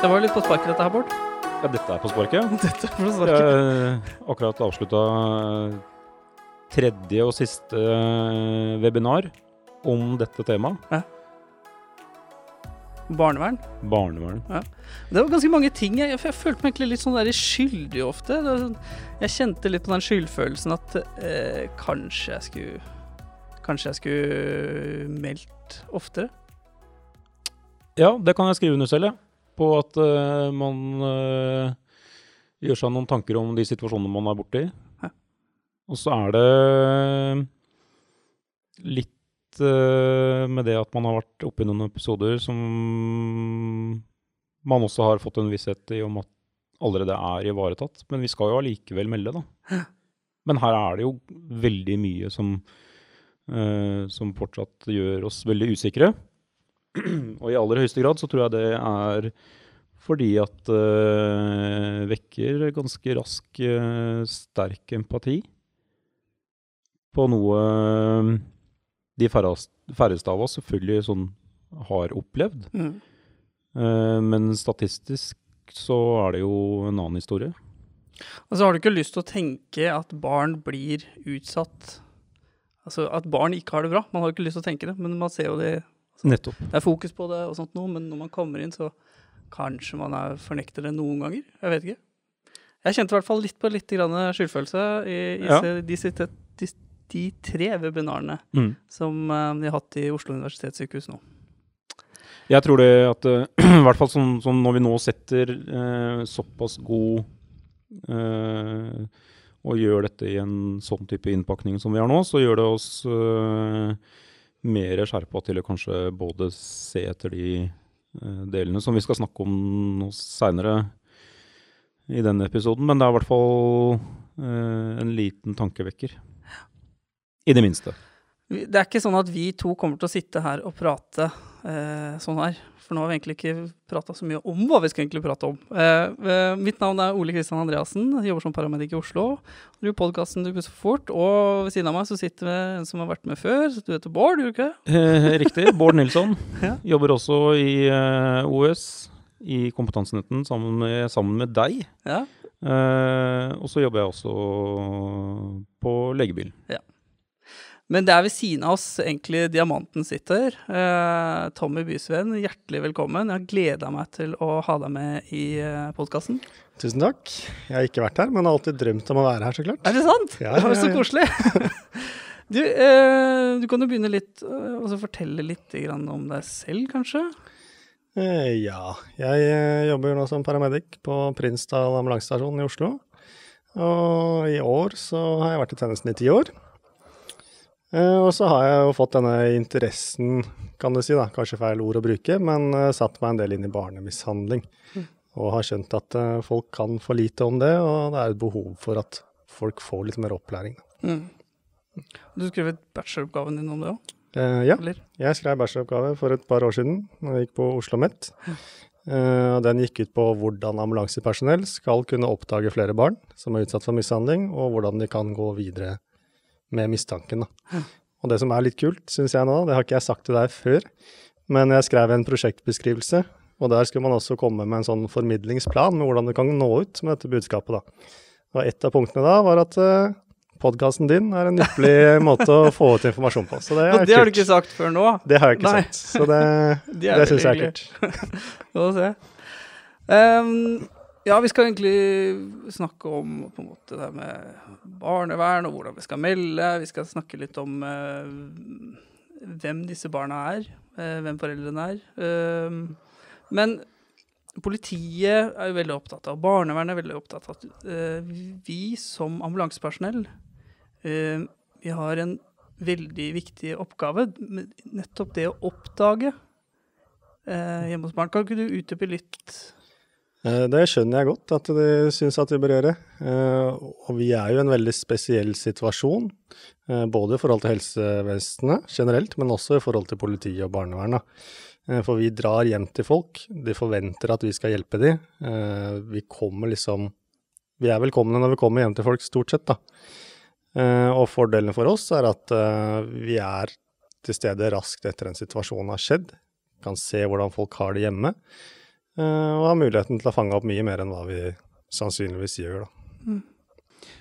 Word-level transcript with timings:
Det 0.00 0.08
var 0.08 0.22
litt 0.24 0.32
på 0.32 0.40
sparket, 0.40 0.70
dette 0.70 0.80
her, 0.80 0.92
Bård. 0.94 1.10
Ja, 1.60 1.68
dette 1.68 1.92
er 1.92 1.98
på 2.00 2.08
sparket. 2.08 2.52
Dette 2.62 2.88
er 2.88 2.92
på 2.96 3.10
sparket. 3.12 3.50
Jeg 3.50 3.98
akkurat 4.32 4.62
avslutta 4.64 5.00
tredje 6.72 7.26
og 7.26 7.34
siste 7.36 7.76
eh, 7.76 8.78
webinar 8.80 9.28
om 9.84 10.14
dette 10.16 10.46
temaet. 10.48 11.04
Barnevern. 13.12 13.60
Barnevern. 13.92 14.40
Det 15.10 15.20
var 15.20 15.30
ganske 15.34 15.52
mange 15.52 15.74
ting. 15.76 16.00
Jeg, 16.00 16.16
jeg 16.16 16.36
følte 16.38 16.64
meg 16.64 16.70
egentlig 16.70 16.92
litt 16.94 17.04
sånn 17.04 17.20
der 17.20 17.34
skyldig 17.36 18.04
ofte. 18.08 18.40
Sånn, 18.48 18.76
jeg 19.20 19.36
kjente 19.36 19.76
litt 19.76 19.84
på 19.84 19.92
den 19.98 20.08
skyldfølelsen 20.08 20.78
at 20.80 21.00
eh, 21.20 21.64
kanskje 21.80 22.38
jeg 22.38 22.48
skulle 22.48 22.96
Kanskje 23.60 23.90
jeg 23.90 23.96
skulle 23.98 25.18
meldt 25.20 25.82
oftere. 25.94 26.30
Ja, 28.00 28.14
det 28.16 28.32
kan 28.34 28.48
jeg 28.48 28.56
skrive 28.56 28.78
under 28.78 28.88
selv, 28.88 29.12
ja. 29.12 29.18
På 29.60 29.70
at 29.76 29.96
uh, 30.00 30.48
man 30.56 30.76
uh, 31.04 31.72
gjør 32.64 32.80
seg 32.80 32.92
noen 32.94 33.08
tanker 33.10 33.36
om 33.40 33.52
de 33.56 33.66
situasjonene 33.68 34.12
man 34.12 34.30
er 34.32 34.38
borti. 34.38 34.62
Ja. 35.04 35.10
Og 35.90 36.00
så 36.00 36.14
er 36.16 36.36
det 36.36 36.46
litt 38.88 39.60
uh, 39.60 40.48
med 40.48 40.64
det 40.68 40.78
at 40.80 40.92
man 40.96 41.10
har 41.10 41.20
vært 41.20 41.48
oppe 41.50 41.64
i 41.64 41.68
noen 41.68 41.84
episoder 41.90 42.40
som 42.40 42.56
man 44.60 44.84
også 44.84 45.06
har 45.06 45.22
fått 45.22 45.40
en 45.40 45.52
visshet 45.52 45.96
i 45.96 46.02
om 46.04 46.20
at 46.20 46.28
allerede 46.80 47.16
er 47.16 47.48
ivaretatt. 47.52 48.04
Men 48.12 48.24
vi 48.24 48.30
skal 48.32 48.52
jo 48.52 48.60
allikevel 48.60 49.10
melde, 49.10 49.40
da. 49.40 49.84
Men 50.48 50.60
her 50.62 50.76
er 50.76 50.98
det 50.98 51.04
jo 51.04 51.12
veldig 51.62 51.96
mye 52.00 52.30
som, 52.32 52.54
eh, 53.52 54.08
som 54.12 54.32
fortsatt 54.36 54.88
gjør 54.88 55.26
oss 55.28 55.42
veldig 55.48 55.70
usikre. 55.76 56.14
Og 57.42 57.48
i 57.52 57.58
aller 57.58 57.82
høyeste 57.82 58.02
grad 58.02 58.20
så 58.20 58.28
tror 58.30 58.46
jeg 58.46 58.54
det 58.56 58.68
er 58.76 59.30
fordi 60.00 60.30
at 60.40 60.56
det 60.66 62.08
vekker 62.10 62.70
ganske 62.74 63.16
rask 63.18 63.60
uh, 63.60 64.22
sterk 64.28 64.94
empati 64.96 65.42
på 67.10 67.26
noe 67.26 67.58
eh, 67.58 68.28
de 69.18 69.28
færrest- 69.28 69.72
færreste 69.98 70.30
av 70.30 70.44
oss 70.44 70.54
selvfølgelig 70.60 71.06
sånn 71.08 71.24
har 71.88 72.14
opplevd. 72.14 72.68
Mm. 72.70 72.92
Uh, 73.74 74.18
men 74.22 74.52
statistisk 74.58 75.36
så 75.74 75.98
er 76.24 76.36
det 76.36 76.44
jo 76.44 76.54
en 76.86 76.94
annen 76.94 77.18
historie. 77.18 77.50
Og 78.48 78.54
så 78.54 78.62
har 78.62 78.72
du 78.72 78.80
ikke 78.80 78.94
lyst 78.94 79.16
til 79.16 79.24
å 79.24 79.26
tenke 79.26 79.90
at 79.90 80.14
barn 80.22 80.58
blir 80.64 81.06
utsatt 81.24 81.98
Altså 82.88 83.04
at 83.12 83.26
barn 83.28 83.52
ikke 83.54 83.74
har 83.76 83.84
det 83.84 83.90
bra. 83.92 84.00
Man 84.10 84.22
har 84.22 84.30
jo 84.30 84.34
ikke 84.34 84.46
lyst 84.46 84.56
til 84.56 84.64
å 84.64 84.66
tenke 84.66 84.86
det, 84.88 84.94
men 84.98 85.18
man 85.20 85.30
ser 85.30 85.50
jo 85.50 85.58
det 85.60 85.82
Nettopp. 86.24 86.58
Det 86.60 86.74
er 86.76 86.84
fokus 86.84 87.12
på 87.16 87.28
det 87.30 87.40
og 87.48 87.56
sånt 87.56 87.74
noe, 87.78 87.88
men 87.88 88.08
når 88.10 88.18
man 88.26 88.28
kommer 88.32 88.60
inn, 88.60 88.72
så 88.74 88.90
kanskje 89.50 89.96
man 89.98 90.12
er, 90.14 90.36
fornekter 90.38 90.84
det 90.86 90.92
noen 90.94 91.20
ganger. 91.24 91.42
Jeg 91.62 91.70
vet 91.74 91.86
ikke. 91.88 92.00
Jeg 92.84 92.96
kjente 92.96 93.12
i 93.12 93.16
hvert 93.18 93.26
fall 93.28 93.42
litt 93.44 93.58
på 93.60 93.70
litt 93.72 93.86
grann 93.92 94.14
skyldfølelse 94.36 94.84
i, 95.08 95.18
i 95.40 95.48
Ja. 95.48 95.58
de, 95.60 95.82
de, 96.60 96.68
de 97.10 97.24
tre 97.42 97.72
webinarene 97.82 98.38
Mm. 98.56 98.76
som 98.88 99.18
vi 99.60 99.66
har 99.68 99.74
hatt 99.80 99.96
i 100.00 100.10
Oslo 100.14 100.34
universitetssykehus 100.36 101.08
nå. 101.10 101.18
Jeg 102.50 102.62
tror 102.62 102.78
det 102.78 102.88
at 103.10 103.26
eh, 103.30 103.44
I 103.80 103.82
hvert 103.84 103.96
fall 103.98 104.08
sånn, 104.10 104.40
sånn 104.42 104.62
når 104.64 104.72
vi 104.78 104.80
nå 104.86 104.94
setter 104.98 105.50
eh, 105.50 106.22
såpass 106.26 106.78
god 106.82 107.24
eh, 108.08 109.04
Og 109.66 109.76
gjør 109.78 110.06
dette 110.08 110.26
i 110.30 110.38
en 110.40 110.80
sånn 110.82 111.06
type 111.10 111.30
innpakning 111.30 111.78
som 111.82 111.92
vi 111.92 112.00
har 112.00 112.08
nå, 112.08 112.22
så 112.24 112.40
gjør 112.40 112.56
det 112.62 112.66
oss 112.72 112.88
eh, 113.06 113.92
mer 114.66 115.04
skjerpa 115.08 115.42
til 115.44 115.60
å 115.60 115.64
kanskje 115.64 116.08
både 116.16 116.50
se 116.54 117.04
etter 117.08 117.32
de 117.34 117.46
eh, 117.64 118.42
delene 118.52 118.82
som 118.84 118.96
vi 118.96 119.02
skal 119.04 119.18
snakke 119.20 119.44
om 119.46 119.54
noe 120.02 120.16
seinere 120.16 120.82
i 122.10 122.24
denne 122.26 122.48
episoden. 122.50 122.86
Men 122.86 123.00
det 123.00 123.06
er 123.06 123.14
i 123.14 123.18
hvert 123.18 123.30
fall 123.30 123.96
eh, 123.96 125.00
en 125.04 125.14
liten 125.16 125.56
tankevekker. 125.58 126.16
I 127.48 127.56
det 127.56 127.64
minste. 127.64 127.94
Det 128.50 128.74
er 128.74 128.86
ikke 128.88 129.02
sånn 129.02 129.14
at 129.14 129.28
vi 129.30 129.52
to 129.54 129.76
kommer 129.78 130.00
til 130.00 130.08
å 130.08 130.10
sitte 130.10 130.42
her 130.42 130.64
og 130.66 130.74
prate 130.74 131.28
eh, 131.62 132.16
sånn 132.22 132.40
her. 132.42 132.56
For 132.90 132.96
nå 132.98 133.04
har 133.04 133.12
vi 133.12 133.14
egentlig 133.20 133.34
ikke 133.36 133.52
prata 133.86 134.14
så 134.18 134.26
mye 134.26 134.40
om 134.50 134.64
hva 134.66 134.80
vi 134.82 134.88
skal 134.90 135.04
egentlig 135.04 135.20
prate 135.22 135.46
om. 135.46 135.58
Eh, 135.70 136.08
eh, 136.32 136.56
mitt 136.58 136.80
navn 136.82 136.98
er 137.04 137.14
Ole 137.14 137.30
Kristian 137.36 137.60
Andreassen. 137.62 138.08
Jeg 138.18 138.32
jobber 138.32 138.42
som 138.42 138.54
paramedic 138.56 138.90
i 138.90 138.98
Oslo. 138.98 139.26
Du 139.78 139.86
gjør 139.86 139.94
podkasten 140.00 140.42
Du 140.42 140.50
pusser 140.50 140.74
for 140.74 140.96
fort. 140.96 141.12
Og 141.14 141.68
ved 141.68 141.76
siden 141.76 141.92
av 141.92 141.94
meg 142.00 142.08
så 142.10 142.18
sitter 142.18 142.50
vi 142.50 142.56
en 142.80 142.90
som 142.90 143.04
har 143.04 143.12
vært 143.12 143.30
med 143.30 143.38
før. 143.38 143.68
Så 143.70 143.84
du 143.86 143.94
heter 143.94 144.10
Bård, 144.10 144.42
gjør 144.42 144.50
du 144.50 144.56
ikke? 144.56 144.68
Eh, 145.00 145.30
riktig. 145.44 145.68
Bård 145.78 146.00
Nilsson. 146.00 146.34
Ja. 146.66 146.74
Jobber 146.96 147.14
også 147.14 147.38
i 147.54 147.86
eh, 147.86 148.50
OS, 148.50 148.82
i 149.38 149.68
Kompetansenetten, 149.76 150.42
sammen 150.48 150.82
med, 150.82 151.06
sammen 151.14 151.38
med 151.38 151.54
deg. 151.54 151.84
Ja. 152.02 152.24
Eh, 152.60 153.54
og 153.54 153.70
så 153.70 153.86
jobber 153.86 154.02
jeg 154.02 154.10
også 154.10 154.34
på 155.78 155.94
legebil. 156.18 156.50
Men 157.90 158.06
det 158.06 158.14
er 158.14 158.22
ved 158.22 158.30
siden 158.30 158.62
av 158.68 158.76
oss 158.76 158.84
egentlig 159.02 159.48
diamanten 159.50 160.04
sitter. 160.06 160.54
Eh, 160.70 161.48
Tommy 161.58 161.82
Bysveen, 161.88 162.36
hjertelig 162.38 162.84
velkommen. 162.84 163.26
Jeg 163.26 163.34
har 163.34 163.48
gleda 163.50 163.90
meg 163.90 164.12
til 164.14 164.36
å 164.38 164.60
ha 164.62 164.76
deg 164.78 164.92
med 164.94 165.32
i 165.34 165.58
eh, 165.58 165.88
podkasten. 165.96 166.38
Tusen 166.78 167.02
takk. 167.02 167.32
Jeg 167.66 167.74
har 167.74 167.88
ikke 167.88 168.04
vært 168.04 168.22
her, 168.22 168.30
men 168.30 168.46
har 168.46 168.54
alltid 168.54 168.78
drømt 168.78 169.10
om 169.10 169.20
å 169.20 169.26
være 169.26 169.48
her, 169.48 169.58
så 169.58 169.66
klart. 169.66 169.82
Er 169.90 169.98
det 169.98 170.06
sant? 170.06 170.38
Ja, 170.38 170.54
det 170.54 170.62
var 170.68 170.76
ja, 170.76 170.84
så 170.84 170.92
koselig. 170.94 171.26
du, 172.54 172.62
eh, 172.62 173.50
du 173.58 173.66
kan 173.66 173.82
jo 173.82 173.90
begynne 173.90 174.14
litt 174.14 174.46
eh, 174.46 174.78
og 174.78 174.86
så 174.94 175.02
fortelle 175.02 175.50
litt 175.50 175.74
grann 175.74 176.06
om 176.14 176.30
deg 176.30 176.46
selv, 176.46 176.86
kanskje? 176.94 177.26
Eh, 178.14 178.54
ja, 178.62 178.94
jeg 179.18 179.50
eh, 179.50 179.90
jobber 179.90 180.14
nå 180.14 180.30
som 180.30 180.46
paramedic 180.46 181.02
på 181.02 181.20
Prinsdal 181.42 181.98
ambulansestasjon 181.98 182.62
i 182.62 182.70
Oslo. 182.70 182.94
Og 183.82 184.46
i 184.46 184.62
år 184.62 184.94
så 184.98 185.18
har 185.42 185.56
jeg 185.56 185.66
vært 185.66 185.74
i 185.74 185.82
tjenesten 185.82 186.14
i 186.14 186.20
ti 186.22 186.30
år. 186.30 186.54
Eh, 187.90 188.18
og 188.22 188.30
så 188.36 188.46
har 188.50 188.66
jeg 188.66 188.82
jo 188.86 188.92
fått 189.00 189.16
denne 189.16 189.34
interessen, 189.56 190.44
kan 190.80 190.94
du 190.94 191.02
si, 191.02 191.16
da, 191.18 191.26
kanskje 191.34 191.58
feil 191.60 191.82
ord 191.82 191.98
å 191.98 192.04
bruke, 192.04 192.38
men 192.42 192.70
eh, 192.76 192.92
satt 192.96 193.18
meg 193.22 193.34
en 193.34 193.42
del 193.42 193.56
inn 193.56 193.66
i 193.66 193.72
barnemishandling. 193.72 194.62
Og 195.38 195.52
har 195.54 195.66
skjønt 195.66 195.92
at 195.98 196.16
eh, 196.18 196.38
folk 196.46 196.70
kan 196.74 197.00
for 197.02 197.18
lite 197.18 197.46
om 197.46 197.58
det, 197.62 197.72
og 197.82 198.14
det 198.14 198.22
er 198.22 198.32
et 198.32 198.40
behov 198.40 198.72
for 198.82 199.00
at 199.02 199.22
folk 199.50 199.82
får 199.82 200.06
litt 200.08 200.22
mer 200.22 200.34
opplæring. 200.36 200.78
Mm. 201.02 201.26
Du 202.38 202.46
skrev 202.46 202.76
bacheloroppgaven 202.94 203.58
din 203.58 203.70
om 203.74 203.82
det 203.82 203.92
òg, 203.94 204.16
Eh, 204.38 204.62
ja. 204.68 204.76
eller? 204.78 204.98
Jeg 205.18 205.38
skrev 205.38 205.58
bacheloroppgave 205.58 206.14
for 206.18 206.34
et 206.34 206.46
par 206.46 206.62
år 206.62 206.76
siden, 206.76 207.08
når 207.18 207.34
jeg 207.34 207.46
gikk 207.46 207.56
på 207.58 207.66
Oslo 207.72 207.98
OsloMet. 207.98 208.30
Uh, 209.10 209.56
den 209.64 209.80
gikk 209.80 210.02
ut 210.04 210.10
på 210.14 210.24
hvordan 210.38 210.78
ambulansepersonell 210.78 211.64
skal 211.66 212.04
kunne 212.06 212.28
oppdage 212.28 212.70
flere 212.70 212.94
barn 212.94 213.16
som 213.34 213.56
er 213.56 213.64
utsatt 213.64 213.86
for 213.86 213.96
mishandling, 213.96 214.50
og 214.52 214.74
hvordan 214.74 215.00
de 215.00 215.08
kan 215.10 215.32
gå 215.34 215.48
videre 215.56 215.96
med 216.74 216.92
mistanken. 216.92 217.44
Da. 217.44 217.82
Og 218.20 218.32
det 218.32 218.40
som 218.42 218.52
er 218.52 218.64
litt 218.66 218.78
kult, 218.80 219.02
syns 219.10 219.34
jeg 219.36 219.48
nå, 219.48 219.62
det 219.66 219.76
har 219.76 219.86
ikke 219.86 219.96
jeg 219.98 220.06
sagt 220.06 220.26
til 220.28 220.36
deg 220.36 220.52
før, 220.52 220.86
men 221.50 221.74
jeg 221.74 221.88
skrev 221.88 222.12
en 222.14 222.24
prosjektbeskrivelse, 222.26 223.22
og 223.60 223.72
der 223.72 223.86
skulle 223.88 224.06
man 224.06 224.16
også 224.16 224.38
komme 224.40 224.64
med 224.64 224.80
en 224.80 224.86
sånn 224.86 225.06
formidlingsplan 225.12 225.96
med 225.98 226.08
hvordan 226.08 226.30
du 226.30 226.34
kan 226.36 226.50
nå 226.56 226.68
ut 226.80 227.02
med 227.04 227.12
dette 227.16 227.30
budskapet. 227.32 227.80
Da. 227.80 228.10
Og 228.56 228.66
et 228.66 228.86
av 228.86 228.92
punktene 228.94 229.24
da 229.26 229.34
var 229.44 229.60
at 229.62 229.76
uh, 229.80 230.14
podkasten 230.60 231.10
din 231.10 231.32
er 231.36 231.50
en 231.50 231.60
ypperlig 231.60 232.20
måte 232.28 232.48
å 232.48 232.70
få 232.74 232.94
ut 232.96 233.08
informasjon 233.10 233.48
på. 233.50 233.60
Så 233.64 233.76
det 233.76 233.88
er 233.88 233.98
kult. 233.98 234.08
det 234.08 234.16
har 234.16 234.28
du 234.28 234.32
ikke 234.32 234.46
sagt 234.48 234.72
før 234.76 234.94
nå. 234.94 235.04
Det 235.28 235.42
har 235.42 235.52
jeg 235.52 235.60
ikke 235.60 235.74
Nei. 235.74 235.82
sagt, 235.82 236.00
så 236.00 236.28
det, 236.30 236.40
er 237.10 237.20
det 237.20 237.28
syns 237.32 237.46
jeg 237.48 237.52
er 237.52 237.60
kult. 237.66 237.84
Få 238.76 238.88
se. 238.96 239.12
Ehm, 240.16 240.56
ja, 241.28 241.36
vi 241.40 241.50
skal 241.52 241.68
egentlig 241.68 242.72
snakke 242.72 243.12
om 243.20 243.36
på 243.52 243.62
en 243.62 243.68
måte 243.68 243.98
det 244.00 244.08
med 244.16 244.80
barnevern 245.02 245.68
og 245.68 245.76
hvordan 245.76 245.96
vi 245.98 246.04
skal 246.06 246.20
melde. 246.22 246.68
Vi 246.80 246.88
skal 246.88 247.08
snakke 247.08 247.40
litt 247.40 247.58
om 247.60 247.82
eh, 247.84 248.30
hvem 249.60 249.84
disse 249.88 250.08
barna 250.12 250.42
er, 250.54 250.68
eh, 250.96 251.18
hvem 251.24 251.40
foreldrene 251.40 251.86
er. 251.92 252.02
Eh, 252.24 252.78
men 253.56 253.80
politiet 254.64 255.52
er 255.54 255.70
jo 255.70 255.76
veldig 255.76 255.94
opptatt 255.94 256.28
av, 256.30 256.40
barnevernet 256.42 256.94
er 256.94 257.00
veldig 257.02 257.18
opptatt 257.18 257.48
av 257.48 257.56
at 257.56 257.66
eh, 257.86 258.30
vi 258.66 258.96
som 258.98 259.38
ambulansepersonell 259.46 260.24
eh, 261.06 261.44
vi 261.80 261.92
har 261.96 262.20
en 262.20 262.38
veldig 262.80 263.26
viktig 263.36 263.74
oppgave, 263.80 264.26
nettopp 264.88 265.34
det 265.36 265.46
å 265.50 265.58
oppdage 265.68 266.32
eh, 267.44 267.90
hjemme 267.92 268.08
hos 268.08 268.16
barn. 268.16 268.32
Kan 268.32 268.46
ikke 268.46 268.56
du 268.56 268.64
utdype 268.80 269.08
litt? 269.08 269.58
Eh, 270.40 270.66
Det 270.72 270.86
skjønner 270.88 271.20
jeg 271.20 271.28
godt 271.28 271.52
at 271.58 271.70
de 271.76 271.88
syns 272.14 272.38
at 272.40 272.52
vi 272.54 272.60
bør 272.62 272.72
gjøre. 272.76 272.94
Eh, 273.20 273.70
Og 274.08 274.16
vi 274.16 274.30
er 274.32 274.52
jo 274.52 274.60
i 274.60 274.64
en 274.64 274.72
veldig 274.72 274.94
spesiell 274.96 275.52
situasjon, 275.54 276.30
eh, 276.88 277.04
både 277.06 277.36
i 277.36 277.40
forhold 277.42 277.60
til 277.60 277.74
helsevesenet 277.76 278.88
generelt, 278.88 279.36
men 279.36 279.52
også 279.52 279.76
i 279.76 279.84
forhold 279.84 280.08
til 280.08 280.16
politiet 280.16 280.64
og 280.64 280.72
barnevernet. 280.72 281.22
For 282.04 282.20
vi 282.20 282.28
drar 282.30 282.68
hjem 282.68 282.86
til 282.92 283.02
folk, 283.02 283.40
de 283.50 283.72
forventer 283.74 284.30
at 284.30 284.42
vi 284.44 284.52
skal 284.52 284.70
hjelpe 284.70 284.98
dem. 285.00 285.18
Vi 286.12 286.20
kommer 286.28 286.68
liksom 286.68 287.10
Vi 287.80 287.88
er 287.88 287.98
velkomne 287.98 288.38
når 288.38 288.50
vi 288.50 288.56
kommer 288.60 288.82
hjem 288.82 288.94
til 288.94 289.02
folk, 289.02 289.20
stort 289.22 289.50
sett, 289.50 289.64
da. 289.64 289.76
Og 291.16 291.26
fordelen 291.26 291.72
for 291.72 291.86
oss 291.86 292.12
er 292.12 292.28
at 292.28 292.46
vi 293.08 293.38
er 293.38 293.72
til 294.22 294.34
stede 294.34 294.70
raskt 294.70 295.06
etter 295.06 295.28
en 295.28 295.34
situasjon 295.34 295.88
har 295.88 295.98
skjedd. 295.98 296.30
Kan 296.84 296.94
se 296.94 297.24
hvordan 297.24 297.50
folk 297.50 297.74
har 297.80 297.94
det 297.94 298.02
hjemme. 298.02 298.34
Eh, 299.18 299.52
og 299.56 299.66
har 299.68 299.80
muligheten 299.80 300.20
til 300.20 300.30
å 300.30 300.34
fange 300.34 300.56
opp 300.56 300.66
mye 300.68 300.84
mer 300.86 301.02
enn 301.02 301.14
hva 301.14 301.24
vi 301.28 301.40
sannsynligvis 301.90 302.60
gjør. 302.62 302.84
da. 302.84 303.40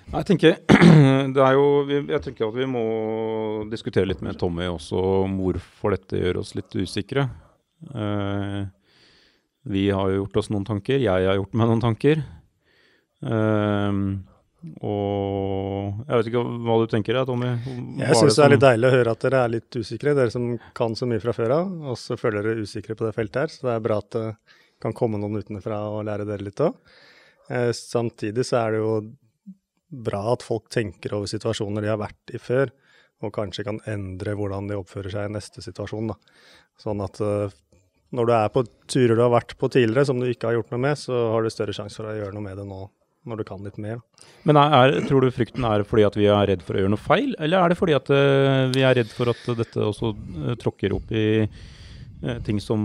Jeg 0.09 0.25
tenker, 0.25 0.55
det 1.35 1.43
er 1.45 1.53
jo, 1.53 1.65
jeg 1.93 2.21
tenker 2.25 2.47
at 2.47 2.55
vi 2.57 2.65
må 2.69 2.81
diskutere 3.69 4.09
litt 4.09 4.23
med 4.25 4.39
Tommy 4.41 4.65
også 4.65 4.97
om 5.25 5.37
hvorfor 5.43 5.93
dette 5.93 6.17
gjør 6.17 6.41
oss 6.41 6.55
litt 6.57 6.73
usikre. 6.73 7.27
Eh, 7.93 8.63
vi 9.69 9.85
har 9.93 10.09
jo 10.09 10.23
gjort 10.23 10.41
oss 10.41 10.49
noen 10.49 10.65
tanker. 10.65 10.97
Jeg 10.97 11.29
har 11.29 11.37
gjort 11.37 11.53
meg 11.53 11.69
noen 11.69 11.83
tanker. 11.83 12.23
Eh, 13.21 14.01
og 14.83 15.99
jeg 16.03 16.17
vet 16.17 16.29
ikke 16.31 16.41
hva 16.65 16.77
du 16.81 16.87
tenker, 16.91 17.19
Tommy? 17.29 17.51
Jeg 18.01 18.17
syns 18.17 18.39
det 18.39 18.47
er 18.47 18.53
litt 18.55 18.65
deilig 18.65 18.89
å 18.89 18.95
høre 18.97 19.13
at 19.13 19.27
dere 19.27 19.43
er 19.45 19.53
litt 19.53 19.77
usikre, 19.77 20.15
dere 20.17 20.33
som 20.33 20.49
kan 20.75 20.97
så 20.97 21.07
mye 21.07 21.21
fra 21.23 21.35
før 21.37 21.53
av. 21.59 21.69
Og 21.93 22.01
så 22.01 22.17
føler 22.19 22.49
dere 22.49 22.65
usikre 22.65 22.97
på 22.97 23.05
det 23.05 23.13
feltet 23.15 23.43
her, 23.45 23.53
så 23.53 23.69
det 23.69 23.75
er 23.77 23.85
bra 23.85 24.01
at 24.01 24.19
kan 24.81 24.95
komme 24.95 25.19
noen 25.19 25.41
utenfra 25.41 25.81
og 25.91 26.05
lære 26.07 26.27
dere 26.27 26.45
litt 26.45 26.61
òg. 26.63 26.77
Eh, 27.49 27.71
samtidig 27.75 28.45
så 28.47 28.61
er 28.61 28.75
det 28.75 28.83
jo 28.83 28.93
bra 29.89 30.21
at 30.33 30.45
folk 30.45 30.69
tenker 30.71 31.15
over 31.17 31.29
situasjoner 31.29 31.83
de 31.83 31.91
har 31.91 32.01
vært 32.01 32.35
i 32.35 32.41
før, 32.41 32.71
og 33.25 33.33
kanskje 33.35 33.65
kan 33.67 33.81
endre 33.89 34.35
hvordan 34.37 34.69
de 34.69 34.77
oppfører 34.79 35.11
seg 35.13 35.27
i 35.27 35.33
neste 35.33 35.63
situasjon. 35.65 36.13
Da. 36.13 36.15
Sånn 36.79 37.01
at 37.03 37.19
uh, 37.25 37.49
når 38.15 38.29
du 38.29 38.33
er 38.37 38.53
på 38.53 38.63
turer 38.89 39.17
du 39.17 39.23
har 39.25 39.33
vært 39.33 39.57
på 39.59 39.69
tidligere 39.73 40.07
som 40.07 40.21
du 40.21 40.29
ikke 40.29 40.51
har 40.51 40.59
gjort 40.59 40.71
noe 40.71 40.83
med, 40.85 41.01
så 41.01 41.25
har 41.33 41.43
du 41.43 41.51
større 41.51 41.75
sjanse 41.75 41.99
for 41.99 42.09
å 42.09 42.15
gjøre 42.15 42.37
noe 42.37 42.45
med 42.45 42.61
det 42.61 42.67
nå 42.69 42.85
når 43.27 43.41
du 43.41 43.43
kan 43.49 43.65
litt 43.65 43.75
mer. 43.81 43.99
Men 44.47 44.57
er, 44.61 44.93
tror 45.09 45.25
du 45.25 45.33
frykten 45.35 45.65
er 45.67 45.83
fordi 45.85 46.05
at 46.07 46.15
vi 46.15 46.29
er 46.31 46.47
redd 46.53 46.61
for 46.63 46.77
å 46.77 46.83
gjøre 46.83 46.93
noe 46.93 47.01
feil, 47.09 47.33
eller 47.41 47.59
er 47.59 47.73
det 47.73 47.79
fordi 47.81 47.97
at 47.97 48.13
uh, 48.13 48.69
vi 48.71 48.85
er 48.87 48.95
redd 49.01 49.11
for 49.11 49.33
at 49.33 49.51
dette 49.59 49.89
også 49.89 50.13
tråkker 50.61 50.95
opp 50.95 51.11
i 51.11 51.27
ting 52.43 52.57
som 52.59 52.79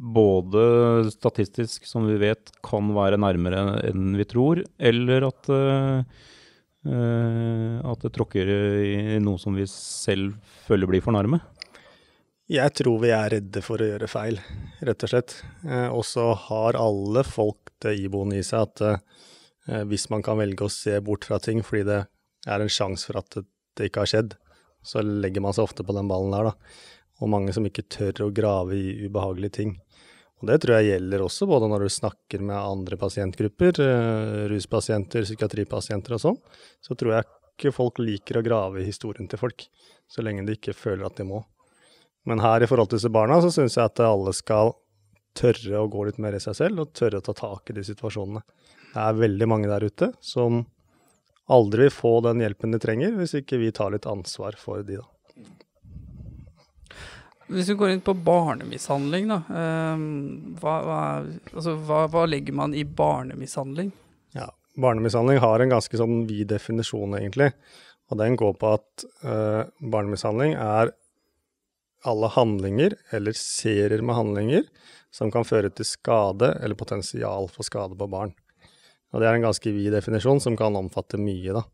både 0.00 1.10
statistisk, 1.12 1.84
som 1.86 2.06
vi 2.08 2.16
vet, 2.22 2.52
kan 2.64 2.88
være 2.96 3.20
nærmere 3.20 3.80
enn 3.90 4.14
vi 4.16 4.24
tror, 4.28 4.62
eller 4.80 5.26
at, 5.28 5.50
uh, 5.52 6.00
at 7.92 8.06
det 8.06 8.12
tråkker 8.16 8.48
i 8.48 9.18
noe 9.20 9.36
som 9.42 9.52
vi 9.58 9.68
selv 9.68 10.38
føler 10.64 10.88
blir 10.88 11.04
for 11.04 11.12
nærme? 11.16 11.42
Jeg 12.50 12.72
tror 12.74 12.96
vi 12.98 13.12
er 13.14 13.28
redde 13.30 13.60
for 13.62 13.78
å 13.78 13.86
gjøre 13.92 14.08
feil, 14.10 14.40
rett 14.82 15.04
og 15.06 15.10
slett. 15.12 15.36
Eh, 15.62 15.86
og 15.86 16.02
så 16.02 16.32
har 16.48 16.78
alle 16.80 17.22
folk 17.22 17.70
det 17.84 17.92
iboende 18.02 18.40
i 18.40 18.46
seg 18.46 18.64
at 18.66 18.82
eh, 18.88 19.84
hvis 19.86 20.08
man 20.10 20.24
kan 20.26 20.40
velge 20.40 20.66
å 20.66 20.72
se 20.72 20.96
bort 21.04 21.28
fra 21.28 21.38
ting 21.38 21.62
fordi 21.62 21.84
det 21.86 22.00
er 22.50 22.64
en 22.64 22.72
sjanse 22.72 23.06
for 23.06 23.20
at 23.20 23.38
det, 23.38 23.46
ikke 23.86 24.02
har 24.02 24.10
skjedd, 24.10 24.34
så 24.82 25.04
legger 25.04 25.44
man 25.44 25.54
seg 25.54 25.68
ofte 25.68 25.86
på 25.86 25.94
den 25.94 26.10
ballen 26.10 26.34
der, 26.34 26.50
da. 26.50 26.98
Og 27.20 27.30
mange 27.32 27.52
som 27.52 27.66
ikke 27.68 27.88
tør 27.92 28.26
å 28.26 28.32
grave 28.34 28.76
i 28.78 29.06
ubehagelige 29.06 29.56
ting. 29.60 29.76
Og 30.40 30.48
det 30.48 30.62
tror 30.62 30.78
jeg 30.78 30.94
gjelder 30.94 31.22
også 31.24 31.48
både 31.48 31.68
når 31.68 31.84
du 31.84 31.92
snakker 31.92 32.40
med 32.40 32.56
andre 32.56 32.96
pasientgrupper, 33.00 33.80
eh, 33.84 34.44
ruspasienter, 34.48 35.26
psykiatripasienter 35.28 36.16
og 36.16 36.22
sånn. 36.22 36.38
Så 36.80 36.96
tror 36.96 37.18
jeg 37.18 37.28
ikke 37.60 37.74
folk 37.76 38.00
liker 38.00 38.40
å 38.40 38.44
grave 38.44 38.80
i 38.80 38.88
historien 38.88 39.28
til 39.28 39.40
folk, 39.40 39.66
så 40.08 40.24
lenge 40.24 40.46
de 40.46 40.56
ikke 40.56 40.76
føler 40.76 41.04
at 41.04 41.20
de 41.20 41.28
må. 41.28 41.42
Men 42.24 42.40
her 42.40 42.64
i 42.64 42.68
forhold 42.68 42.88
til 42.88 43.00
disse 43.00 43.12
barna, 43.12 43.40
så 43.44 43.52
syns 43.52 43.76
jeg 43.76 43.84
at 43.84 44.00
alle 44.04 44.32
skal 44.36 44.74
tørre 45.36 45.84
å 45.84 45.88
gå 45.92 46.08
litt 46.08 46.18
mer 46.20 46.36
i 46.36 46.42
seg 46.42 46.56
selv, 46.56 46.82
og 46.82 46.94
tørre 46.96 47.20
å 47.20 47.24
ta 47.24 47.36
tak 47.36 47.70
i 47.70 47.76
de 47.76 47.84
situasjonene. 47.86 48.42
Det 48.90 49.00
er 49.04 49.20
veldig 49.20 49.48
mange 49.48 49.70
der 49.70 49.84
ute 49.86 50.10
som 50.24 50.64
aldri 51.50 51.86
vil 51.88 51.94
få 51.94 52.16
den 52.24 52.42
hjelpen 52.42 52.74
de 52.74 52.80
trenger, 52.82 53.14
hvis 53.18 53.36
ikke 53.42 53.60
vi 53.60 53.72
tar 53.74 53.92
litt 53.94 54.08
ansvar 54.08 54.56
for 54.58 54.84
de, 54.86 55.02
da. 55.02 55.08
Hvis 57.50 57.72
vi 57.72 57.76
går 57.80 57.92
inn 57.94 58.02
på 58.06 58.14
barnemishandling, 58.14 59.26
da. 59.30 59.40
Um, 59.50 60.54
hva, 60.60 60.76
hva, 60.86 61.00
altså, 61.50 61.74
hva, 61.86 62.04
hva, 62.12 62.24
legger 62.30 62.54
man 62.54 62.76
i 62.76 62.84
barnemishandling? 62.86 63.90
Ja, 64.36 64.46
Barnemishandling 64.80 65.40
har 65.42 65.60
en 65.60 65.72
ganske 65.72 65.98
sånn 65.98 66.22
vid 66.28 66.46
definisjon, 66.52 67.16
egentlig. 67.18 67.50
Og 68.10 68.18
den 68.20 68.36
går 68.38 68.54
på 68.58 68.74
at 68.76 69.04
uh, 69.26 69.66
barnemishandling 69.82 70.54
er 70.54 70.92
alle 72.06 72.30
handlinger, 72.32 72.94
eller 73.12 73.36
serier 73.36 74.02
med 74.02 74.16
handlinger, 74.16 74.68
som 75.12 75.32
kan 75.34 75.44
føre 75.44 75.72
til 75.74 75.88
skade 75.88 76.54
eller 76.62 76.78
potensial 76.78 77.50
for 77.50 77.66
skade 77.66 77.98
på 77.98 78.08
barn. 78.10 78.32
Og 79.10 79.20
det 79.20 79.26
er 79.28 79.36
en 79.36 79.48
ganske 79.48 79.72
vid 79.74 79.90
definisjon 79.92 80.40
som 80.40 80.56
kan 80.56 80.78
omfatte 80.78 81.18
mye, 81.20 81.58
da. 81.58 81.64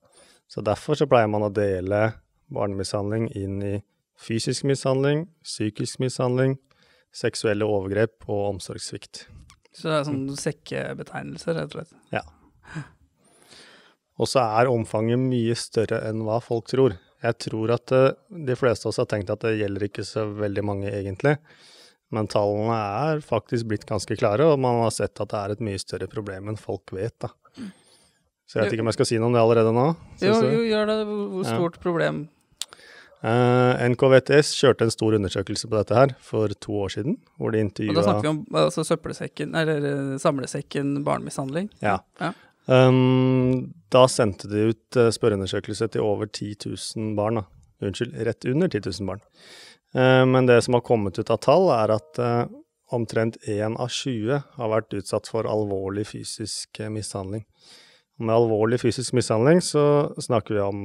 Så 0.48 0.62
derfor 0.64 0.96
så 0.96 1.08
pleier 1.10 1.28
man 1.30 1.44
å 1.44 1.52
dele 1.52 2.14
barnemishandling 2.52 3.28
inn 3.36 3.60
i 3.66 3.74
fysisk 4.20 4.66
mishandling, 4.68 5.26
psykisk 5.44 6.00
mishandling, 6.02 6.56
seksuelle 7.14 7.68
overgrep 7.68 8.26
og 8.28 8.56
omsorgssvikt. 8.56 9.26
Så 9.76 9.90
det 9.90 9.96
er 9.98 10.06
sånn 10.08 10.26
sekkebetegnelser, 10.40 11.58
rett 11.58 11.74
og 11.74 11.80
slett? 11.80 11.96
Ja. 12.14 12.24
Og 14.16 14.30
så 14.30 14.40
er 14.40 14.70
omfanget 14.72 15.20
mye 15.20 15.56
større 15.58 16.00
enn 16.08 16.22
hva 16.24 16.38
folk 16.44 16.70
tror. 16.72 16.96
Jeg 17.24 17.36
tror 17.46 17.72
at 17.74 17.92
eh, 17.92 18.12
de 18.48 18.56
fleste 18.56 18.86
av 18.86 18.92
oss 18.92 19.00
har 19.02 19.08
tenkt 19.10 19.32
at 19.32 19.42
det 19.44 19.58
gjelder 19.58 19.88
ikke 19.88 20.04
så 20.06 20.24
veldig 20.36 20.64
mange, 20.64 20.88
egentlig. 20.88 21.36
Men 22.14 22.28
tallene 22.30 22.76
er 22.76 23.24
faktisk 23.24 23.68
blitt 23.68 23.84
ganske 23.88 24.16
klare, 24.16 24.46
og 24.46 24.60
man 24.62 24.80
har 24.84 24.94
sett 24.94 25.20
at 25.20 25.32
det 25.32 25.40
er 25.40 25.54
et 25.56 25.64
mye 25.68 25.80
større 25.82 26.08
problem 26.08 26.52
enn 26.52 26.60
folk 26.60 26.94
vet. 26.96 27.16
da. 27.24 27.32
Så 28.46 28.60
jeg 28.60 28.66
vet 28.66 28.76
ikke 28.76 28.84
om 28.84 28.92
jeg 28.92 28.98
skal 29.00 29.08
si 29.10 29.18
noe 29.18 29.28
om 29.28 29.34
det 29.34 29.42
allerede 29.42 29.72
nå? 29.74 29.86
Jo, 30.22 30.36
jo, 30.46 30.62
gjør 30.70 30.88
det. 30.92 30.96
Hvor 31.10 31.48
stort 31.48 31.78
ja. 31.80 31.82
problem 31.82 32.20
Uh, 33.26 33.74
eh, 33.74 33.88
NKVTS 33.90 34.52
kjørte 34.54 34.86
en 34.86 34.92
stor 34.92 35.16
undersøkelse 35.16 35.66
på 35.66 35.74
dette 35.74 35.94
her 35.96 36.12
for 36.22 36.52
to 36.62 36.74
år 36.84 36.92
siden. 36.94 37.16
hvor 37.36 37.50
de 37.50 37.58
intervjuet... 37.64 37.96
Og 37.96 37.98
Da 37.98 38.04
snakker 38.06 38.22
vi 38.22 38.28
om 38.28 38.44
altså, 38.54 38.84
søppelsekken, 38.86 39.54
eller 39.54 39.86
eh, 39.90 40.18
samlesekken 40.22 41.02
barnemishandling? 41.04 41.70
Ja. 41.82 41.98
ja. 42.20 42.32
Um, 42.66 43.72
da 43.90 44.04
sendte 44.10 44.50
de 44.50 44.68
ut 44.70 44.98
uh, 44.98 45.10
spørreundersøkelse 45.10 45.88
til 45.88 46.06
over 46.06 46.26
10 46.26 46.54
000 46.66 47.16
barn. 47.18 47.40
Da. 47.40 47.88
Unnskyld, 47.88 48.14
rett 48.28 48.46
under 48.46 48.70
10 48.70 48.84
000 49.00 49.10
barn. 49.10 49.24
Uh, 49.96 50.22
men 50.28 50.46
det 50.46 50.60
som 50.62 50.78
har 50.78 50.86
kommet 50.86 51.18
ut 51.18 51.30
av 51.30 51.42
tall, 51.42 51.66
er 51.74 51.96
at 51.96 52.22
omtrent 52.94 53.40
1 53.42 53.74
av 53.82 53.90
20 53.90 54.38
har 54.60 54.70
vært 54.70 54.94
utsatt 54.94 55.26
for 55.26 55.48
alvorlig 55.50 56.06
fysisk 56.12 56.78
mishandling. 56.94 57.42
Og 58.20 58.28
med 58.28 58.36
alvorlig 58.36 58.78
fysisk 58.84 59.16
mishandling 59.18 59.58
så 59.64 60.12
snakker 60.22 60.54
vi 60.54 60.62
om 60.62 60.84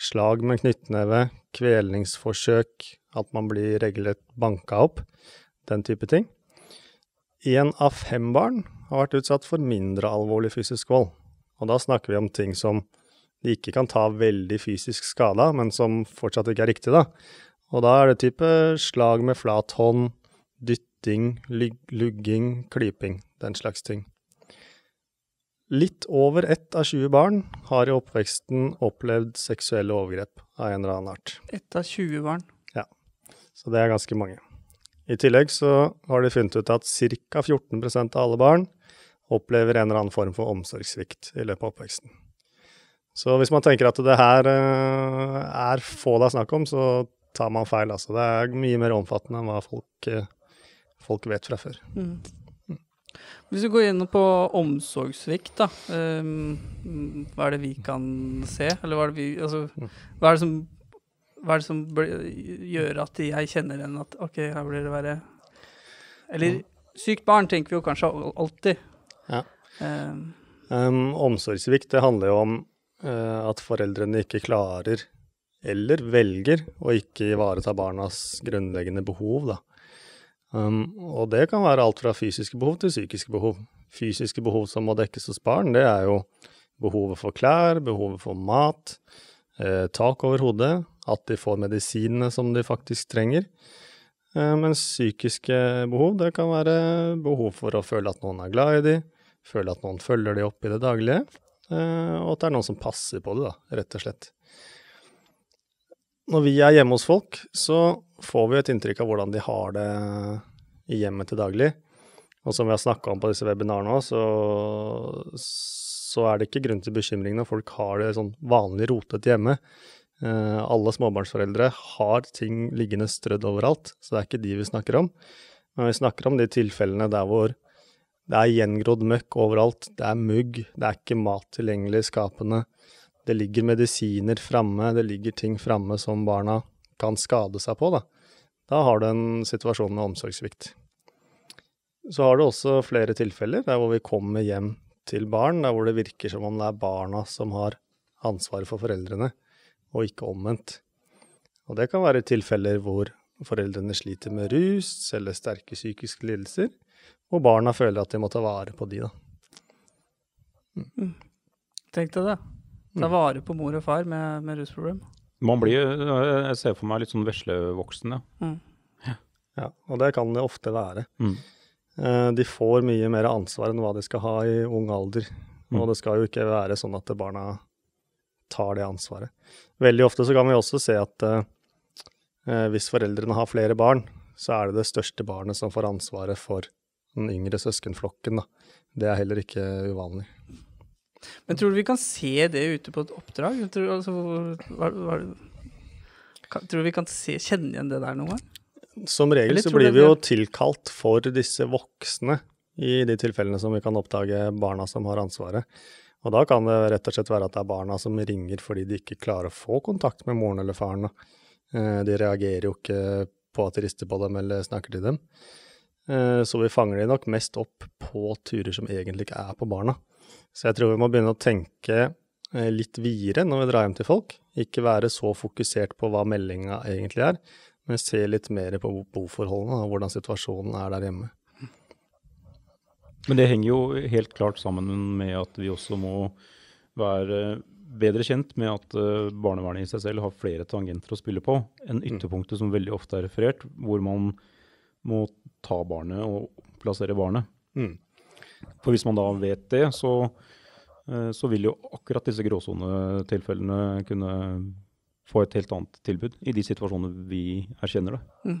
slag 0.00 0.42
med 0.46 0.62
knyttneve, 0.62 1.26
kvelningsforsøk, 1.56 2.86
at 3.16 3.32
man 3.36 3.48
blir 3.50 3.78
regelrett 3.82 4.22
banka 4.38 4.80
opp, 4.86 5.02
den 5.68 5.84
type 5.86 6.08
ting. 6.10 6.28
Én 7.44 7.72
av 7.82 7.96
fem 7.98 8.32
barn 8.34 8.62
har 8.88 9.04
vært 9.04 9.18
utsatt 9.22 9.46
for 9.48 9.62
mindre 9.62 10.08
alvorlig 10.08 10.52
fysisk 10.54 10.92
vold. 10.92 11.10
Og 11.60 11.70
da 11.70 11.78
snakker 11.78 12.12
vi 12.12 12.20
om 12.20 12.30
ting 12.30 12.54
som 12.58 12.84
de 13.42 13.56
ikke 13.56 13.74
kan 13.74 13.88
ta 13.90 14.06
veldig 14.14 14.58
fysisk 14.62 15.06
skade 15.06 15.42
av, 15.42 15.56
men 15.58 15.72
som 15.74 16.02
fortsatt 16.06 16.50
ikke 16.52 16.66
er 16.66 16.70
riktig, 16.70 16.94
da. 16.94 17.06
Og 17.72 17.82
da 17.82 17.96
er 17.98 18.12
det 18.12 18.20
type 18.22 18.48
slag 18.78 19.24
med 19.26 19.38
flat 19.38 19.74
hånd, 19.78 20.12
dytting, 20.62 21.40
lugging, 21.48 22.68
klyping, 22.70 23.20
den 23.42 23.58
slags 23.58 23.82
ting. 23.82 24.04
Litt 25.72 26.04
over 26.04 26.44
ett 26.52 26.74
av 26.74 26.84
20 26.84 27.08
barn 27.08 27.38
har 27.64 27.88
i 27.88 27.92
oppveksten 27.94 28.74
opplevd 28.84 29.38
seksuelle 29.40 29.94
overgrep 29.96 30.42
av 30.60 30.66
en 30.68 30.82
eller 30.82 30.98
annen 30.98 31.14
art. 31.14 31.38
Ett 31.48 31.76
av 31.76 31.86
20 31.88 32.20
barn? 32.26 32.42
Ja, 32.76 32.84
så 33.56 33.72
det 33.72 33.80
er 33.80 33.88
ganske 33.88 34.18
mange. 34.20 34.36
I 35.08 35.16
tillegg 35.16 35.48
så 35.50 35.70
har 36.12 36.22
de 36.22 36.30
funnet 36.34 36.58
ut 36.60 36.72
at 36.74 36.84
ca. 36.84 37.40
14% 37.40 38.18
av 38.18 38.20
alle 38.20 38.40
barn 38.42 38.66
opplever 39.32 39.80
en 39.80 39.88
eller 39.88 40.02
annen 40.02 40.12
form 40.12 40.34
for 40.36 40.52
omsorgssvikt 40.52 41.32
i 41.40 41.48
løpet 41.48 41.64
av 41.64 41.72
oppveksten. 41.72 42.12
Så 43.16 43.38
hvis 43.40 43.54
man 43.54 43.64
tenker 43.64 43.88
at 43.88 44.04
det 44.04 44.20
her 44.20 44.52
eh, 44.52 45.40
er 45.72 45.80
få 45.80 46.18
det 46.20 46.28
er 46.28 46.36
snakk 46.36 46.52
om, 46.52 46.68
så 46.68 47.06
tar 47.32 47.48
man 47.48 47.64
feil. 47.64 47.96
Altså. 47.96 48.12
Det 48.12 48.28
er 48.36 48.60
mye 48.60 48.84
mer 48.84 48.92
omfattende 48.92 49.40
enn 49.40 49.48
hva 49.48 49.64
folk, 49.64 50.12
eh, 50.12 50.28
folk 51.00 51.32
vet 51.32 51.48
fra 51.48 51.60
før. 51.64 51.80
Mm. 51.96 52.18
Hvis 53.52 53.66
vi 53.66 53.72
går 53.74 53.88
inn 53.90 54.06
på 54.08 54.22
omsorgssvikt, 54.56 55.54
da. 55.58 55.68
Um, 55.92 57.26
hva 57.34 57.48
er 57.48 57.56
det 57.56 57.62
vi 57.66 57.72
kan 57.84 58.04
se? 58.48 58.70
Eller 58.78 58.96
hva 58.96 59.06
er 59.06 59.12
det 59.12 59.18
vi 59.18 59.26
Altså, 59.44 59.66
hva 60.20 60.30
er 60.30 60.38
det 60.38 60.42
som, 60.44 60.54
er 61.44 61.60
det 61.60 61.66
som 61.66 61.82
gjør 62.72 63.02
at 63.04 63.20
jeg 63.20 63.50
kjenner 63.52 63.82
igjen 63.82 64.00
at 64.00 64.16
OK, 64.24 64.40
her 64.40 64.68
blir 64.68 64.86
det 64.86 64.94
verre? 64.94 65.16
Eller 66.32 66.62
sykt 66.98 67.26
barn 67.28 67.48
tenker 67.50 67.74
vi 67.74 67.80
jo 67.80 67.84
kanskje 67.84 68.08
alltid. 68.32 68.80
Ja. 69.28 69.42
Um, 69.80 70.32
um, 70.72 71.02
omsorgssvikt, 71.28 71.90
det 71.92 72.04
handler 72.04 72.32
jo 72.32 72.38
om 72.40 72.54
uh, 73.04 73.50
at 73.50 73.60
foreldrene 73.60 74.24
ikke 74.24 74.42
klarer, 74.48 75.04
eller 75.62 76.02
velger, 76.12 76.64
å 76.82 76.96
ikke 76.96 77.34
ivareta 77.36 77.74
barnas 77.76 78.40
grunnleggende 78.46 79.04
behov, 79.06 79.52
da. 79.52 79.60
Um, 80.52 80.92
og 81.00 81.30
det 81.32 81.46
kan 81.50 81.64
være 81.64 81.84
alt 81.84 82.02
fra 82.04 82.12
fysiske 82.16 82.58
behov 82.60 82.78
til 82.82 82.92
psykiske 82.92 83.32
behov. 83.32 83.60
Fysiske 83.92 84.44
behov 84.44 84.66
som 84.68 84.84
må 84.88 84.96
dekkes 84.96 85.30
hos 85.30 85.40
barn, 85.40 85.72
det 85.72 85.84
er 85.84 86.06
jo 86.08 86.22
behovet 86.82 87.20
for 87.20 87.34
klær, 87.36 87.80
behovet 87.84 88.20
for 88.22 88.38
mat, 88.38 88.96
eh, 89.60 89.86
tak 89.92 90.24
over 90.24 90.42
hodet, 90.42 90.72
at 91.08 91.24
de 91.28 91.36
får 91.38 91.60
medisinene 91.60 92.30
som 92.32 92.52
de 92.54 92.64
faktisk 92.66 93.10
trenger. 93.12 93.46
Eh, 94.34 94.54
mens 94.56 94.80
psykiske 94.80 95.88
behov, 95.92 96.16
det 96.20 96.32
kan 96.34 96.50
være 96.50 96.76
behov 97.22 97.52
for 97.58 97.76
å 97.76 97.84
føle 97.84 98.10
at 98.10 98.22
noen 98.24 98.40
er 98.40 98.52
glad 98.52 98.78
i 98.78 98.84
de, 98.86 98.96
føle 99.44 99.72
at 99.72 99.82
noen 99.84 100.00
følger 100.00 100.38
de 100.38 100.46
opp 100.46 100.64
i 100.64 100.72
det 100.72 100.80
daglige, 100.82 101.24
eh, 101.70 102.16
og 102.16 102.34
at 102.34 102.40
det 102.40 102.48
er 102.48 102.56
noen 102.56 102.70
som 102.70 102.80
passer 102.80 103.20
på 103.24 103.36
det, 103.36 103.50
da, 103.50 103.78
rett 103.80 103.98
og 103.98 104.06
slett. 104.06 104.30
Når 106.32 106.44
vi 106.46 106.54
er 106.62 106.78
hjemme 106.78 106.96
hos 106.96 107.04
folk, 107.04 107.42
så 107.52 108.02
får 108.22 108.50
vi 108.50 108.58
et 108.58 108.72
inntrykk 108.72 109.02
av 109.02 109.10
hvordan 109.10 109.32
de 109.34 109.42
har 109.42 109.74
det 109.76 109.88
i 110.92 111.00
hjemmet 111.02 111.30
til 111.30 111.40
daglig. 111.40 111.72
Og 112.42 112.54
som 112.56 112.66
vi 112.66 112.74
har 112.74 112.82
snakka 112.82 113.12
om 113.12 113.20
på 113.22 113.30
disse 113.30 113.46
webinarene 113.46 113.96
òg, 113.96 114.02
så, 114.02 114.22
så 115.38 116.26
er 116.30 116.38
det 116.38 116.48
ikke 116.48 116.64
grunn 116.66 116.82
til 116.82 116.94
bekymring 116.96 117.36
når 117.38 117.48
folk 117.48 117.74
har 117.78 118.02
det 118.02 118.14
sånn 118.18 118.32
vanlig 118.50 118.90
rotete 118.90 119.32
hjemme. 119.32 119.56
Eh, 120.22 120.58
alle 120.62 120.94
småbarnsforeldre 120.94 121.70
har 121.76 122.26
ting 122.34 122.66
liggende 122.74 123.08
strødd 123.10 123.46
overalt, 123.48 123.94
så 124.02 124.14
det 124.14 124.20
er 124.20 124.28
ikke 124.28 124.42
de 124.42 124.56
vi 124.58 124.68
snakker 124.68 125.00
om. 125.04 125.12
Men 125.78 125.88
vi 125.88 125.98
snakker 126.00 126.28
om 126.28 126.38
de 126.40 126.48
tilfellene 126.50 127.08
der 127.12 127.28
hvor 127.30 127.54
det 128.32 128.38
er 128.38 128.52
gjengrodd 128.52 129.02
møkk 129.06 129.38
overalt, 129.42 129.88
det 129.98 130.06
er 130.08 130.18
mugg, 130.18 130.60
det 130.74 130.88
er 130.88 130.98
ikke 130.98 131.18
mat 131.18 131.46
tilgjengelig 131.54 132.02
i 132.02 132.10
skapene, 132.10 132.60
det 133.26 133.34
ligger 133.38 133.66
medisiner 133.70 134.38
framme, 134.42 134.92
det 134.96 135.06
ligger 135.06 135.34
ting 135.38 135.56
framme 135.60 135.98
som 136.00 136.24
barna 136.26 136.60
kan 137.00 137.16
skade 137.20 137.60
seg 137.62 137.78
på, 137.80 137.90
da. 137.94 138.02
Da 138.70 138.82
har 138.86 139.00
du 139.02 139.06
en 139.08 139.24
situasjon 139.48 139.92
med 139.94 140.12
omsorgssvikt. 140.12 140.72
Så 142.10 142.24
har 142.26 142.36
du 142.38 142.44
også 142.48 142.80
flere 142.84 143.14
tilfeller 143.14 143.62
der 143.66 143.78
hvor 143.78 143.92
vi 143.92 144.00
kommer 144.02 144.42
hjem 144.42 144.74
til 145.06 145.26
barn, 145.30 145.62
der 145.62 145.74
hvor 145.74 145.86
det 145.86 145.96
virker 145.98 146.30
som 146.32 146.44
om 146.48 146.58
det 146.58 146.68
er 146.70 146.78
barna 146.78 147.24
som 147.28 147.52
har 147.54 147.76
ansvaret 148.26 148.68
for 148.70 148.78
foreldrene 148.82 149.32
og 149.92 150.06
ikke 150.08 150.26
omvendt. 150.30 150.80
Og 151.68 151.76
det 151.78 151.88
kan 151.92 152.02
være 152.02 152.24
tilfeller 152.26 152.78
hvor 152.82 153.10
foreldrene 153.46 153.94
sliter 153.94 154.30
med 154.34 154.52
rus 154.54 155.12
eller 155.16 155.34
sterke 155.34 155.74
psykiske 155.78 156.26
lidelser, 156.26 156.70
og 157.32 157.42
barna 157.42 157.72
føler 157.74 158.02
at 158.02 158.12
de 158.14 158.20
må 158.22 158.28
ta 158.30 158.42
vare 158.44 158.74
på 158.76 158.86
de, 158.90 159.02
da. 159.06 159.10
Mm. 160.76 161.14
Tenk 161.92 162.12
deg 162.14 162.30
det. 162.32 162.38
Ta 162.92 163.06
Mm. 163.08 163.12
vare 163.12 163.40
på 163.40 163.54
mor 163.56 163.74
og 163.74 163.82
far 163.84 164.04
med, 164.04 164.42
med 164.44 164.58
rusproblem. 164.58 164.98
Man 165.42 165.58
blir, 165.62 165.80
jeg 165.82 166.58
ser 166.60 166.76
for 166.78 166.86
meg 166.90 167.02
litt 167.02 167.12
sånn 167.14 167.26
veslevoksen, 167.26 168.14
ja. 168.14 168.20
Mm. 168.44 168.60
Ja, 169.58 169.66
og 169.92 169.98
det 170.00 170.14
kan 170.16 170.30
det 170.32 170.40
ofte 170.40 170.72
være. 170.72 171.02
Mm. 171.20 171.34
Eh, 172.00 172.28
De 172.38 172.44
får 172.48 172.84
mye 172.88 173.10
mer 173.12 173.26
ansvar 173.28 173.72
enn 173.72 173.82
hva 173.84 173.90
de 173.96 174.04
skal 174.06 174.22
ha 174.24 174.36
i 174.48 174.62
ung 174.64 174.88
alder. 174.94 175.26
Mm. 175.68 175.80
Og 175.80 175.90
det 175.90 175.98
skal 176.00 176.20
jo 176.22 176.28
ikke 176.28 176.46
være 176.48 176.76
sånn 176.80 176.96
at 176.96 177.12
barna 177.20 177.58
tar 178.52 178.76
det 178.78 178.86
ansvaret. 178.86 179.32
Veldig 179.82 180.06
ofte 180.06 180.24
så 180.28 180.32
kan 180.36 180.48
vi 180.48 180.56
også 180.56 180.80
se 180.80 180.96
at 180.96 181.26
eh, 181.28 181.44
eh, 182.48 182.66
hvis 182.72 182.88
foreldrene 182.92 183.36
har 183.36 183.48
flere 183.50 183.76
barn, 183.76 184.04
så 184.36 184.56
er 184.56 184.70
det 184.70 184.80
det 184.80 184.88
største 184.88 185.24
barnet 185.28 185.58
som 185.58 185.72
får 185.72 185.90
ansvaret 185.90 186.40
for 186.40 186.64
den 187.16 187.28
yngre 187.32 187.60
søskenflokken. 187.60 188.40
Da. 188.40 188.46
Det 188.96 189.08
er 189.12 189.20
heller 189.20 189.40
ikke 189.42 189.64
uvanlig. 189.92 190.24
Men 191.46 191.58
tror 191.58 191.70
du 191.70 191.78
vi 191.78 191.86
kan 191.86 192.00
se 192.00 192.48
det 192.52 192.62
ute 192.76 192.94
på 192.94 193.04
et 193.06 193.12
oppdrag? 193.14 193.60
Tror, 193.74 193.90
altså, 193.96 194.14
hva, 194.78 194.90
hva, 194.90 195.18
tror 196.66 196.82
du 196.82 196.86
vi 196.86 196.94
kan 196.94 197.08
se, 197.10 197.38
kjenne 197.42 197.72
igjen 197.74 197.92
det 197.92 198.00
der 198.02 198.18
noen 198.18 198.34
gang? 198.34 198.42
Som 199.08 199.32
regel 199.32 199.54
Eller 199.54 199.64
så 199.64 199.72
blir 199.72 199.92
vi 199.94 200.02
jo 200.02 200.14
tilkalt 200.20 200.90
for 200.92 201.24
disse 201.32 201.64
voksne 201.70 202.40
i 202.82 203.02
de 203.08 203.16
tilfellene 203.20 203.60
som 203.60 203.72
vi 203.72 203.80
kan 203.84 203.96
oppdage 203.96 204.50
barna 204.60 204.86
som 204.88 205.06
har 205.08 205.20
ansvaret. 205.22 205.64
Og 206.22 206.32
da 206.34 206.44
kan 206.46 206.66
det 206.68 206.76
rett 206.92 207.08
og 207.08 207.16
slett 207.16 207.32
være 207.32 207.48
at 207.48 207.56
det 207.56 207.62
er 207.64 207.70
barna 207.72 207.96
som 207.98 208.18
ringer 208.18 208.60
fordi 208.62 208.84
de 208.88 209.00
ikke 209.00 209.18
klarer 209.24 209.50
å 209.50 209.54
få 209.54 209.80
kontakt 209.84 210.26
med 210.28 210.38
moren 210.38 210.62
eller 210.62 210.76
faren. 210.76 211.08
Eh, 211.74 212.02
De 212.06 212.18
reagerer 212.20 212.68
jo 212.68 212.76
ikke 212.76 213.26
på 213.52 213.66
at 213.66 213.76
de 213.76 213.84
rister 213.84 214.08
på 214.08 214.20
dem 214.22 214.38
eller 214.40 214.62
snakker 214.64 214.94
til 214.94 215.02
dem. 215.08 215.18
Eh, 216.08 216.42
Så 216.44 216.60
vi 216.62 216.70
fanger 216.72 217.00
de 217.02 217.08
nok 217.10 217.26
mest 217.26 217.56
opp 217.56 217.88
på 217.98 218.36
turer 218.44 218.72
som 218.72 218.86
egentlig 218.86 219.26
ikke 219.28 219.40
er 219.40 219.58
på 219.58 219.68
barna. 219.68 219.96
Så 220.52 220.68
jeg 220.68 220.78
tror 220.78 220.92
vi 220.92 221.00
må 221.00 221.08
begynne 221.12 221.32
å 221.32 221.38
tenke 221.38 221.98
eh, 222.04 222.70
litt 222.72 223.00
videre 223.02 223.46
når 223.48 223.62
vi 223.62 223.68
drar 223.70 223.86
hjem 223.86 223.98
til 224.00 224.08
folk. 224.08 224.36
Ikke 224.62 224.84
være 224.84 225.10
så 225.12 225.32
fokusert 225.36 225.96
på 226.00 226.10
hva 226.12 226.24
meldinga 226.28 226.82
egentlig 226.90 227.24
er, 227.30 227.38
men 227.88 228.00
se 228.00 228.20
litt 228.28 228.50
mer 228.52 228.76
på 228.82 228.92
boforholdene 229.14 229.80
og 229.84 229.94
hvordan 229.94 230.12
situasjonen 230.12 230.76
er 230.78 230.92
der 230.94 231.08
hjemme. 231.08 231.30
Men 233.30 233.38
det 233.38 233.48
henger 233.52 233.68
jo 233.68 233.80
helt 234.10 234.32
klart 234.34 234.58
sammen 234.58 234.88
med 235.18 235.36
at 235.38 235.58
vi 235.60 235.70
også 235.70 235.96
må 236.00 236.16
være 236.98 237.60
bedre 238.02 238.24
kjent 238.26 238.54
med 238.60 238.70
at 238.72 238.96
eh, 238.98 239.28
barnevernet 239.44 239.86
i 239.86 239.90
seg 239.90 240.02
selv 240.06 240.24
har 240.24 240.34
flere 240.36 240.66
tangenter 240.68 241.12
å 241.12 241.18
spille 241.18 241.42
på 241.44 241.58
enn 241.88 242.02
ytterpunktet 242.08 242.60
som 242.60 242.72
veldig 242.72 242.94
ofte 242.96 243.18
er 243.18 243.26
referert, 243.28 243.64
hvor 243.76 244.02
man 244.04 244.32
må 245.08 245.26
ta 245.64 245.80
barnet 245.86 246.22
og 246.24 246.50
plassere 246.82 247.16
barnet. 247.18 247.48
Mm. 247.78 247.96
For 248.82 248.94
hvis 248.94 249.06
man 249.08 249.18
da 249.18 249.26
vet 249.38 249.68
det, 249.72 249.84
så, 249.96 250.12
eh, 251.08 251.30
så 251.34 251.50
vil 251.52 251.70
jo 251.70 251.76
akkurat 251.92 252.26
disse 252.28 252.44
gråsonetilfellene 252.46 254.04
kunne 254.08 254.32
få 255.28 255.44
et 255.44 255.56
helt 255.58 255.72
annet 255.72 256.00
tilbud 256.06 256.38
i 256.40 256.54
de 256.54 256.64
situasjonene 256.66 257.26
vi 257.30 257.44
erkjenner 257.82 258.18
det. 258.18 258.56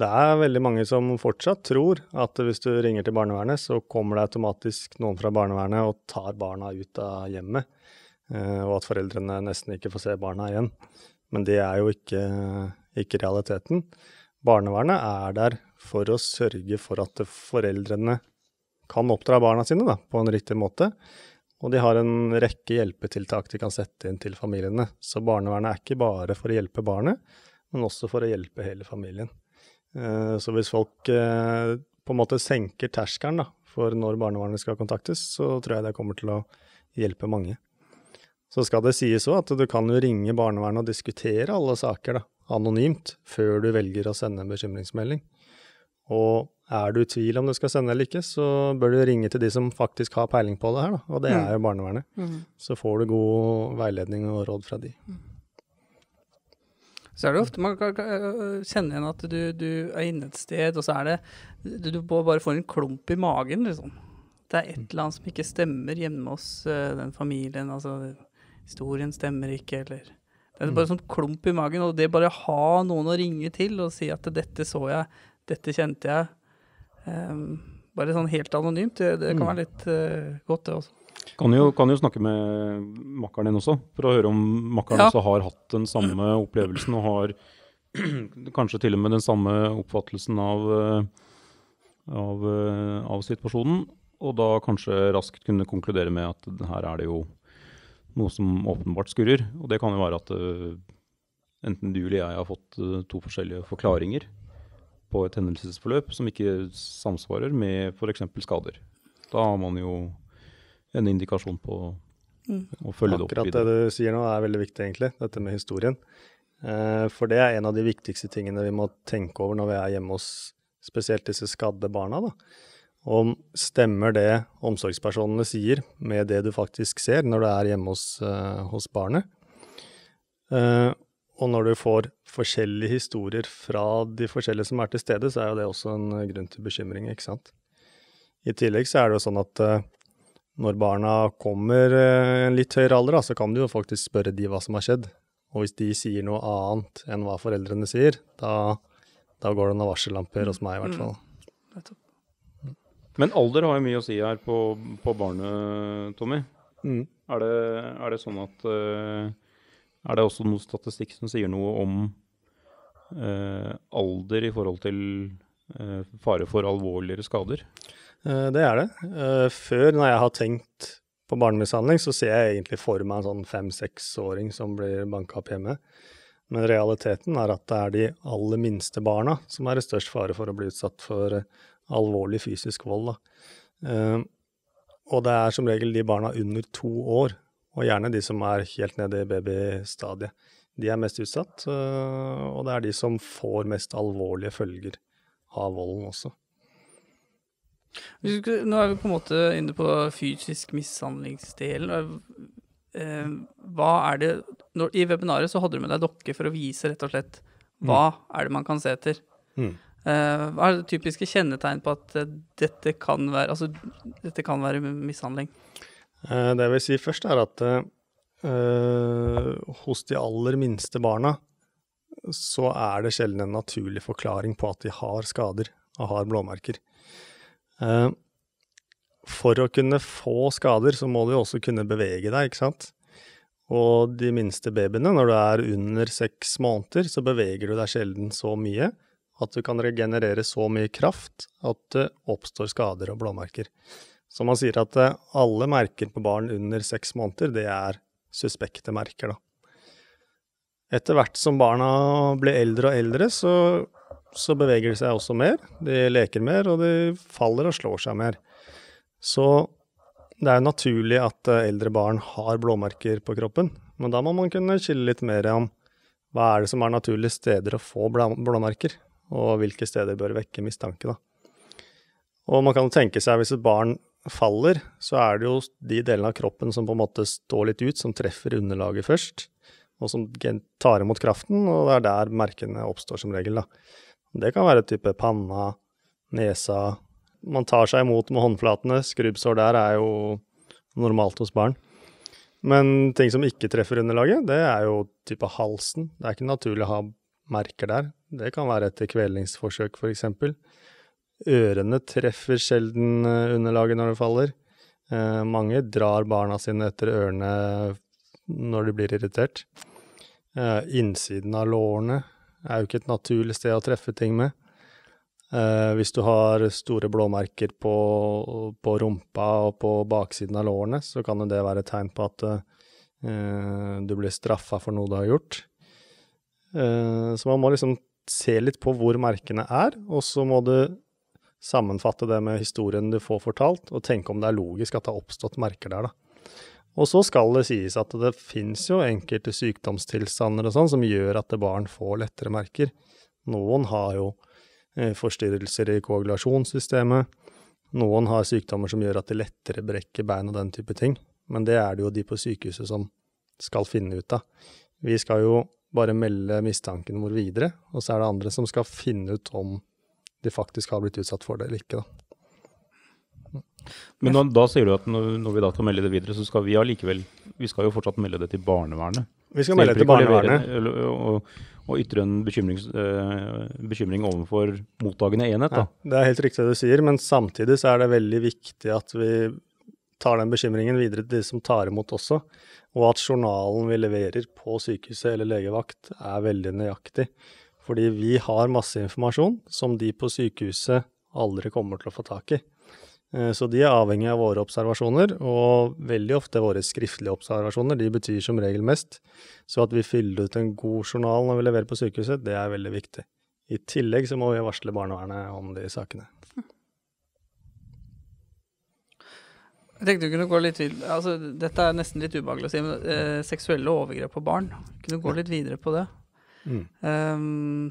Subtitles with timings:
[0.00, 4.16] Det er veldig mange som fortsatt tror at hvis du ringer til barnevernet, så kommer
[4.16, 7.66] det automatisk noen fra barnevernet og tar barna ut av hjemmet,
[8.30, 10.70] eh, og at foreldrene nesten ikke får se barna igjen.
[11.34, 12.22] Men det er jo ikke,
[13.02, 13.82] ikke realiteten.
[14.46, 18.20] Barnevernet er der for å sørge for at foreldrene
[18.90, 20.90] kan oppdra barna sine da, på en riktig måte.
[21.60, 24.88] Og de har en rekke hjelpetiltak de kan sette inn til familiene.
[25.00, 27.20] Så barnevernet er ikke bare for å hjelpe barnet,
[27.70, 29.28] men også for å hjelpe hele familien.
[29.94, 35.20] Eh, Så hvis folk eh, på en måte senker terskelen for når barnevernet skal kontaktes,
[35.36, 36.44] så tror jeg det kommer til å
[36.98, 37.58] hjelpe mange.
[38.50, 42.18] Så skal det sies òg at du kan jo ringe barnevernet og diskutere alle saker
[42.18, 45.20] da, anonymt før du velger å sende en bekymringsmelding.
[46.10, 48.44] Og er du i tvil om du skal sende eller ikke, så
[48.78, 51.32] bør du ringe til de som faktisk har peiling på det her, da, og det
[51.34, 52.06] er jo barnevernet.
[52.58, 54.92] Så får du god veiledning og råd fra de.
[57.20, 60.38] Så er det ofte man kan, øh, kjenne igjen at du, du er inne et
[60.40, 61.18] sted, og så er det
[61.84, 63.90] Du, du bare får en klump i magen, liksom.
[64.48, 67.68] Det er et eller annet som ikke stemmer hjemme hos øh, den familien.
[67.68, 68.14] Altså,
[68.64, 72.32] historien stemmer ikke, eller Det er bare en sånn klump i magen, og det bare
[72.32, 75.06] ha noen å ringe til og si at 'dette så jeg',
[75.48, 76.28] 'dette kjente jeg'.
[77.08, 77.60] Ehm,
[77.96, 78.98] bare sånn helt anonymt.
[79.00, 80.96] Det, det kan være litt øh, godt, det også.
[81.40, 82.80] Kan jo, kan jo snakke med
[83.22, 84.40] makkeren din også, for å høre om
[84.76, 85.08] makkeren Ja.
[85.10, 87.34] også har hatt den samme opplevelsen og har
[88.56, 91.02] kanskje til og med den samme oppfattelsen av, eh,
[92.20, 93.84] av, eh, av situasjonen.
[94.20, 97.22] Og da kanskje raskt kunne konkludere med at her er det jo
[98.18, 99.46] noe som åpenbart skurrer.
[99.62, 100.74] Og det kan jo være at eh,
[101.70, 104.26] enten du eller jeg har fått eh, to forskjellige forklaringer
[105.10, 108.24] på et hendelsesforløp som ikke samsvarer med f.eks.
[108.46, 108.78] skader.
[109.30, 109.94] Da har man jo
[110.96, 114.86] en indikasjon på å følge det opp Akkurat det du sier nå er veldig viktig,
[114.86, 115.96] egentlig, dette med historien.
[116.62, 119.78] Eh, For det er en av de viktigste tingene vi må tenke over når vi
[119.78, 120.26] er hjemme hos
[120.84, 122.22] spesielt disse skadde barna.
[122.24, 122.32] da.
[123.10, 128.04] Om stemmer det omsorgspersonene sier med det du faktisk ser når du er hjemme hos,
[128.24, 129.28] eh, hos barnet?
[131.40, 135.52] Og når du får forskjellige historier fra de forskjellige som er til stede, så er
[135.52, 137.54] jo det også en eh, grunn til bekymring, ikke sant.
[138.44, 139.86] I tillegg så er det jo sånn at eh,
[140.60, 144.34] når barna kommer eh, i en litt høyere alder, så kan du jo faktisk spørre
[144.36, 145.08] de hva som har skjedd.
[145.54, 148.76] Og hvis de sier noe annet enn hva foreldrene sier, da,
[149.42, 151.16] da går det noen varsellamper hos meg i hvert fall.
[151.16, 152.76] Mm.
[153.20, 154.58] Men alder har jo mye å si her på,
[155.02, 156.42] på barnet, Tommy.
[156.84, 157.02] Mm.
[157.32, 157.56] Er det,
[157.96, 159.32] er det sånn at eh,
[160.08, 161.96] Er det også noe statistikk som sier noe om
[163.16, 165.00] eh, alder i forhold til
[165.76, 167.64] eh, fare for alvorligere skader?
[168.24, 168.88] Eh, Det er det.
[169.10, 170.88] Eh, Før, når jeg har tenkt
[171.30, 175.52] på barnemishandling, så ser jeg egentlig for meg en sånn fem-seksåring som blir banka opp
[175.52, 175.76] hjemme.
[176.50, 180.34] Men realiteten er at det er de aller minste barna som er i størst fare
[180.34, 181.46] for å bli utsatt for eh,
[181.94, 183.14] alvorlig fysisk vold.
[183.86, 184.18] Eh,
[185.10, 187.32] Og det er som regel de barna under to år,
[187.76, 190.34] og gjerne de som er helt nede i babystadiet.
[190.80, 194.96] De er mest utsatt, eh, og det er de som får mest alvorlige følger
[195.58, 196.32] av volden også.
[198.22, 202.14] Nå er vi på en måte inne på fysisk mishandlingsdelen.
[202.94, 203.30] Eh,
[203.74, 204.30] hva er det
[204.94, 207.40] I webinaret så hadde du med deg dokke for å vise rett og slett
[207.86, 209.20] hva er det man kan se etter.
[209.58, 209.72] Mm.
[210.08, 213.68] Eh, hva er det typiske kjennetegn på at eh, dette kan være altså,
[214.24, 215.50] dette kan være mishandling?
[216.28, 217.80] Eh, Det jeg vil si først, er at eh,
[219.84, 221.36] hos de aller minste barna
[222.34, 226.80] så er det sjelden en naturlig forklaring på at de har skader og har blåmerker.
[227.80, 228.10] Uh,
[229.28, 232.90] For å kunne få skader, så må du også kunne bevege deg, ikke sant?
[233.70, 238.32] Og de minste babyene, når du er under seks måneder, så beveger du deg sjelden
[238.34, 238.90] så mye
[239.40, 243.70] at du kan regenerere så mye kraft at det oppstår skader og blåmerker.
[244.30, 247.98] Så man sier at eh, alle merker på barn under seks måneder, det er
[248.30, 249.40] suspekte merker, da.
[250.90, 251.88] Etter hvert som barna
[252.38, 253.52] blir eldre og eldre, så,
[254.34, 255.58] så beveger de seg også mer.
[255.82, 256.92] De leker mer, og de
[257.30, 258.38] faller og slår seg mer.
[259.22, 259.44] Så
[260.40, 264.32] det er jo naturlig at eh, eldre barn har blåmerker på kroppen, men da må
[264.36, 265.68] man kunne skille litt mer om
[266.34, 268.94] hva er det som er naturlige steder å få blå- blåmerker,
[269.34, 271.18] og hvilke steder bør vekke mistanke, da.
[272.50, 273.96] Og man kan tenke seg hvis et barn
[274.28, 277.84] faller, så er det jo de delene av kroppen som på en måte står litt
[277.84, 279.46] ut, som treffer underlaget først,
[280.00, 280.26] og som
[280.80, 283.64] tar imot kraften, og det er der merkene oppstår som regel, da.
[284.40, 285.72] Det kan være type panna,
[286.36, 286.98] nesa
[287.40, 290.10] Man tar seg imot med håndflatene, skrubbsår der er jo
[291.00, 291.72] normalt hos barn.
[292.60, 296.10] Men ting som ikke treffer underlaget, det er jo type halsen.
[296.18, 296.98] Det er ikke naturlig å ha
[297.56, 298.10] merker der.
[298.28, 300.26] Det kan være etter kvelingsforsøk, f.eks.
[301.48, 304.52] Ørene treffer sjelden eh, underlaget når det faller.
[305.10, 307.52] Eh, mange drar barna sine etter ørene
[308.50, 309.64] når de blir irritert.
[310.58, 312.20] Eh, innsiden av lårene
[312.68, 314.52] er jo ikke et naturlig sted å treffe ting med.
[315.50, 317.94] Eh, hvis du har store blåmerker på,
[318.78, 322.46] på rumpa og på baksiden av lårene, så kan det være et tegn på at
[322.46, 325.64] eh, du blir straffa for noe du har gjort.
[326.74, 327.96] Eh, så man må liksom
[328.30, 330.76] se litt på hvor merkene er, og så må du
[331.60, 335.12] sammenfatte det med historien du får fortalt, og tenke om det er logisk at det
[335.12, 336.14] har oppstått merker der, da.
[336.98, 341.38] Og så skal det sies at det finnes jo enkelte sykdomstilstander og sånn som gjør
[341.38, 342.90] at barn får lettere merker.
[343.50, 344.26] Noen har jo
[344.98, 347.30] eh, forstyrrelser i koagulasjonssystemet.
[348.00, 351.14] Noen har sykdommer som gjør at de lettere brekker bein og den type ting.
[351.50, 353.06] Men det er det jo de på sykehuset som
[353.60, 354.42] skal finne ut av.
[355.00, 355.54] Vi skal jo
[355.94, 359.78] bare melde mistanken vår videre, og så er det andre som skal finne ut om
[360.44, 362.00] de faktisk har blitt utsatt for det eller ikke.
[362.00, 363.62] Da.
[364.20, 366.44] Men da, da sier du at når, når vi da skal melde det videre, så
[366.46, 367.22] skal vi allikevel
[367.58, 369.26] Vi skal jo fortsatt melde det til barnevernet.
[369.56, 370.66] Vi skal melde det til barnevernet.
[370.68, 371.06] levere.
[371.10, 371.54] Og,
[371.90, 375.72] og ytre en bekymring, eh, bekymring overfor mottagende enhet.
[375.74, 376.10] Ja, Da.
[376.12, 379.16] det er helt riktig det du sier, men samtidig så er det veldig viktig at
[379.16, 379.32] vi
[380.20, 382.38] tar den bekymringen videre til de som tar imot også,
[382.94, 387.26] og at journalen vi leverer på sykehuset eller legevakt er veldig nøyaktig.
[387.90, 392.52] Fordi vi har masse informasjon som de på sykehuset aldri kommer til å få tak
[392.54, 392.60] i.
[393.34, 397.98] Eh, Så de er avhengig av våre observasjoner, og veldig ofte våre skriftlige observasjoner.
[397.98, 399.18] De betyr som regel mest.
[399.66, 402.70] Så at vi fyller ut en god journal når vi leverer på sykehuset, det er
[402.70, 403.26] veldig viktig.
[403.70, 406.28] I tillegg så må vi varsle barnevernet om de sakene.
[410.00, 411.10] Jeg tenkte du kunne gå litt videre.
[411.12, 414.70] altså Dette er nesten litt ubehagelig å si, men eh, seksuelle overgrep på barn.
[415.02, 416.06] Kunne du gå litt videre på det?
[416.68, 416.84] Mm.
[417.00, 417.90] Um,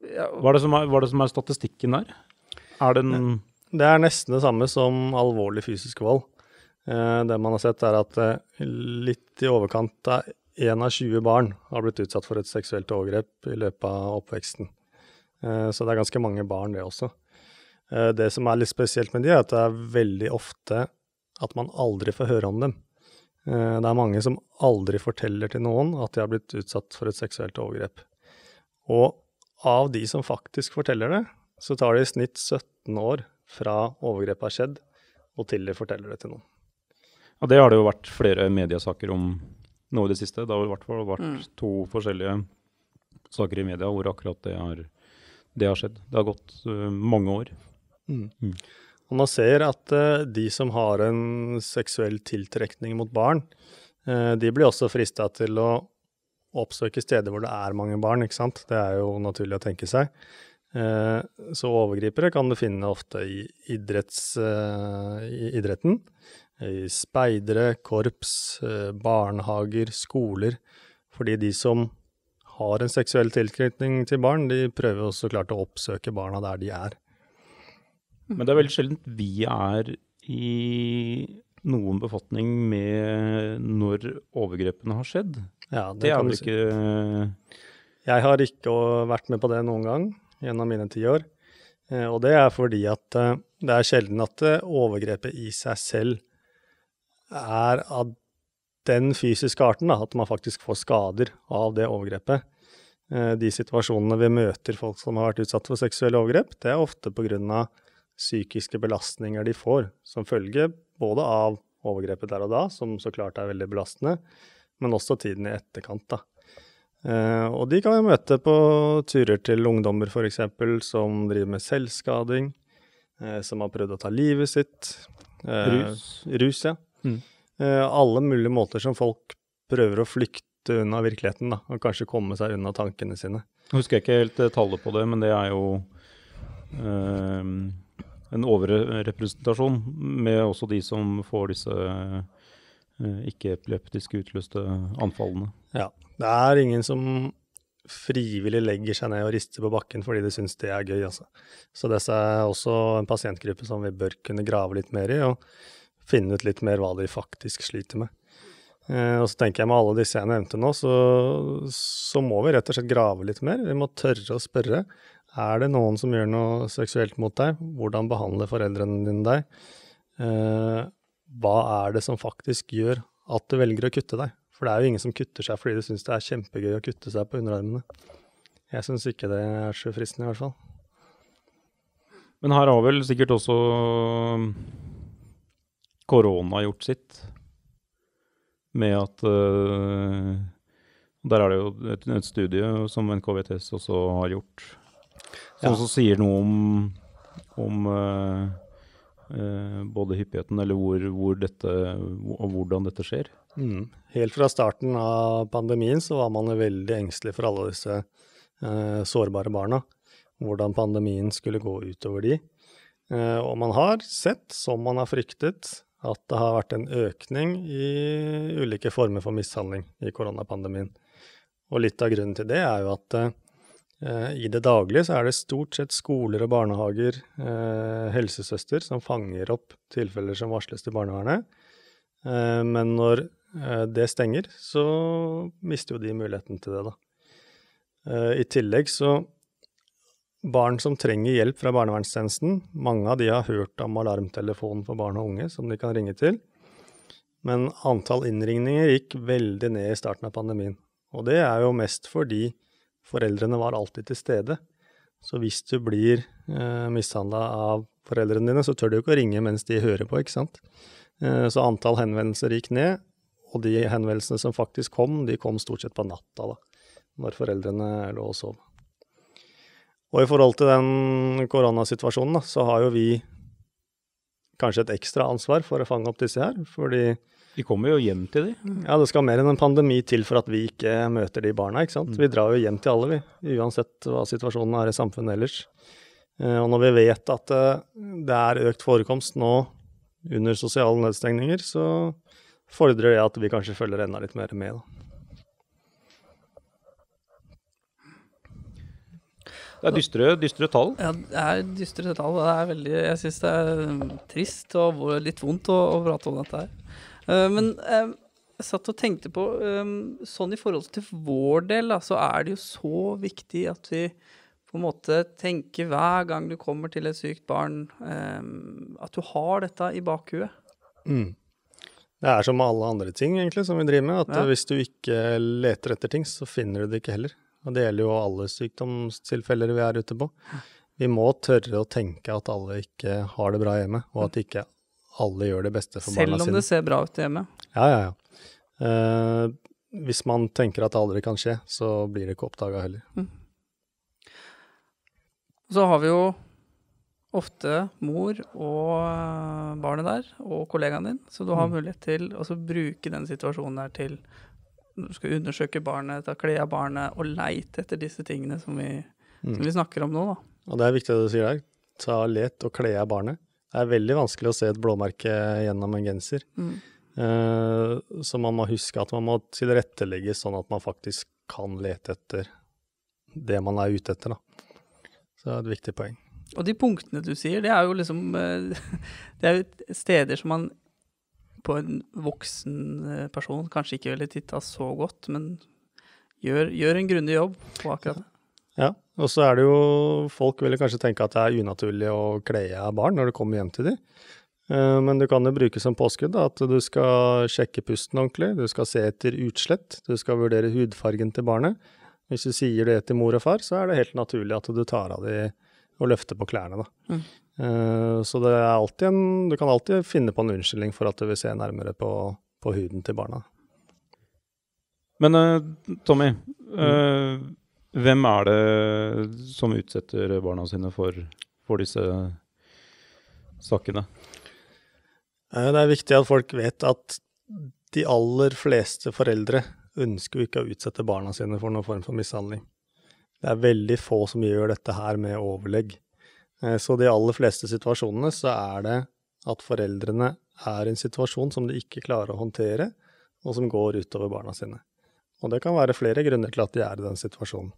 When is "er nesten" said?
3.86-4.34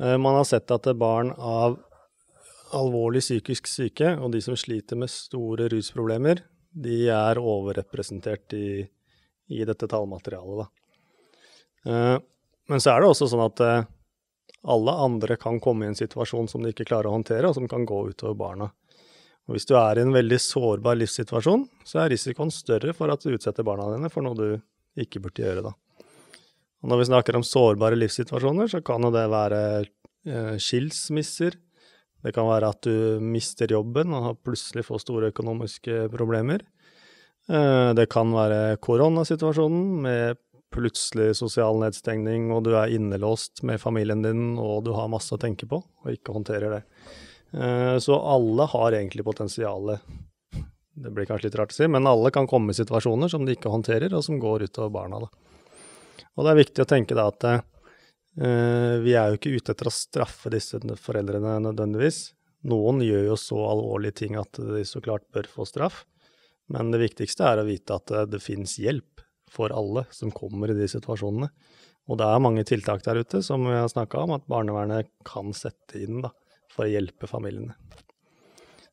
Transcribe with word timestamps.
Eh, 0.00 0.16
Man 0.18 0.38
har 0.38 0.44
sett 0.44 0.70
at 0.70 0.88
barn 0.98 1.32
av 1.36 1.78
alvorlig 2.76 3.22
psykisk 3.22 3.68
syke, 3.70 4.16
og 4.18 4.32
de 4.34 4.40
som 4.42 4.56
sliter 4.58 4.98
med 4.98 5.10
store 5.10 5.68
rusproblemer, 5.72 6.42
de 6.76 7.06
er 7.08 7.38
overrepresentert 7.40 8.52
i, 8.58 8.86
i 9.48 9.64
dette 9.64 9.88
tallmaterialet. 9.88 10.64
Da. 10.64 10.66
Eh, 11.90 12.16
Men 12.68 12.82
så 12.82 12.90
er 12.96 13.00
det 13.00 13.10
også 13.12 13.28
sånn 13.30 13.44
at 13.46 13.60
eh, 13.62 13.84
alle 14.66 14.92
andre 15.06 15.36
kan 15.38 15.60
komme 15.62 15.86
i 15.86 15.88
en 15.92 15.98
situasjon 15.98 16.48
som 16.50 16.62
de 16.62 16.72
ikke 16.74 16.88
klarer 16.88 17.06
å 17.10 17.14
håndtere, 17.14 17.46
og 17.46 17.54
som 17.54 17.68
kan 17.70 17.86
gå 17.86 18.08
utover 18.10 18.34
barna. 18.34 18.70
Og 19.46 19.54
Hvis 19.54 19.68
du 19.68 19.76
er 19.78 19.98
i 19.98 20.02
en 20.02 20.10
veldig 20.14 20.38
sårbar 20.42 20.98
livssituasjon, 20.98 21.68
så 21.86 22.02
er 22.02 22.10
risikoen 22.10 22.50
større 22.50 22.92
for 22.98 23.12
at 23.12 23.22
du 23.22 23.30
utsetter 23.30 23.62
barna 23.66 23.92
dine 23.94 24.10
for 24.10 24.26
noe 24.26 24.34
du 24.34 24.48
ikke 24.98 25.22
burde 25.22 25.44
gjøre. 25.44 25.62
da. 25.62 25.72
Og 26.82 26.90
Når 26.90 26.98
vi 27.00 27.08
snakker 27.10 27.36
om 27.38 27.46
sårbare 27.46 27.98
livssituasjoner, 27.98 28.68
så 28.68 28.82
kan 28.84 29.02
jo 29.02 29.10
det 29.14 29.26
være 29.32 29.60
eh, 29.82 30.56
skilsmisser, 30.60 31.56
det 32.26 32.32
kan 32.34 32.48
være 32.48 32.72
at 32.72 32.82
du 32.82 33.20
mister 33.22 33.70
jobben 33.70 34.14
og 34.16 34.40
plutselig 34.42 34.82
får 34.88 35.04
store 35.04 35.30
økonomiske 35.30 36.08
problemer. 36.10 36.64
Eh, 37.48 37.92
Det 37.94 38.08
kan 38.10 38.32
være 38.34 38.78
koronasituasjonen 38.82 40.02
med 40.02 40.40
plutselig 40.74 41.36
sosial 41.38 41.78
nedstengning, 41.78 42.50
og 42.50 42.64
du 42.66 42.72
er 42.74 42.90
innelåst 42.90 43.62
med 43.62 43.80
familien 43.80 44.24
din 44.24 44.58
og 44.58 44.84
du 44.84 44.92
har 44.96 45.08
masse 45.08 45.30
å 45.32 45.40
tenke 45.40 45.68
på 45.70 45.78
og 45.78 46.10
ikke 46.10 46.34
håndterer 46.34 46.78
det. 46.78 46.82
Eh, 47.54 47.98
Så 48.02 48.18
alle 48.18 48.66
har 48.66 48.92
egentlig 48.92 49.24
potensialet. 49.24 50.00
Det 50.96 51.12
blir 51.12 51.26
kanskje 51.26 51.50
litt 51.50 51.58
rart 51.60 51.70
å 51.70 51.76
si, 51.76 51.86
men 51.86 52.06
alle 52.06 52.30
kan 52.32 52.48
komme 52.48 52.72
i 52.72 52.74
situasjoner 52.74 53.28
som 53.28 53.44
de 53.44 53.54
ikke 53.54 53.70
håndterer, 53.70 54.12
og 54.16 54.24
som 54.24 54.40
går 54.40 54.64
utover 54.64 54.90
barna. 54.90 55.20
Da. 55.20 55.28
Og 56.36 56.44
det 56.44 56.52
er 56.52 56.60
viktig 56.60 56.84
å 56.84 56.88
tenke 56.88 57.16
da 57.16 57.28
at 57.30 57.46
eh, 57.48 58.96
vi 59.02 59.16
er 59.16 59.32
jo 59.32 59.38
ikke 59.38 59.54
ute 59.56 59.72
etter 59.72 59.88
å 59.88 59.94
straffe 59.94 60.52
disse 60.52 60.80
foreldrene 61.00 61.58
nødvendigvis. 61.64 62.20
Noen 62.68 63.00
gjør 63.04 63.30
jo 63.30 63.38
så 63.40 63.58
alvorlige 63.70 64.20
ting 64.22 64.36
at 64.40 64.58
de 64.58 64.82
så 64.88 65.00
klart 65.04 65.26
bør 65.34 65.48
få 65.48 65.66
straff, 65.68 66.04
men 66.72 66.90
det 66.90 67.02
viktigste 67.04 67.46
er 67.46 67.62
å 67.62 67.68
vite 67.68 67.94
at 67.94 68.10
det, 68.10 68.24
det 68.34 68.42
finnes 68.42 68.74
hjelp 68.82 69.22
for 69.52 69.72
alle 69.72 70.04
som 70.10 70.32
kommer 70.34 70.72
i 70.72 70.76
de 70.76 70.88
situasjonene. 70.90 71.48
Og 72.06 72.18
det 72.20 72.26
er 72.26 72.42
mange 72.42 72.64
tiltak 72.66 73.02
der 73.06 73.22
ute, 73.22 73.42
som 73.42 73.64
vi 73.66 73.74
har 73.74 73.88
snakka 73.90 74.24
om, 74.26 74.34
at 74.36 74.46
barnevernet 74.50 75.08
kan 75.26 75.54
sette 75.56 75.98
inn 76.02 76.20
da, 76.22 76.32
for 76.74 76.86
å 76.86 76.90
hjelpe 76.90 77.30
familiene. 77.30 77.74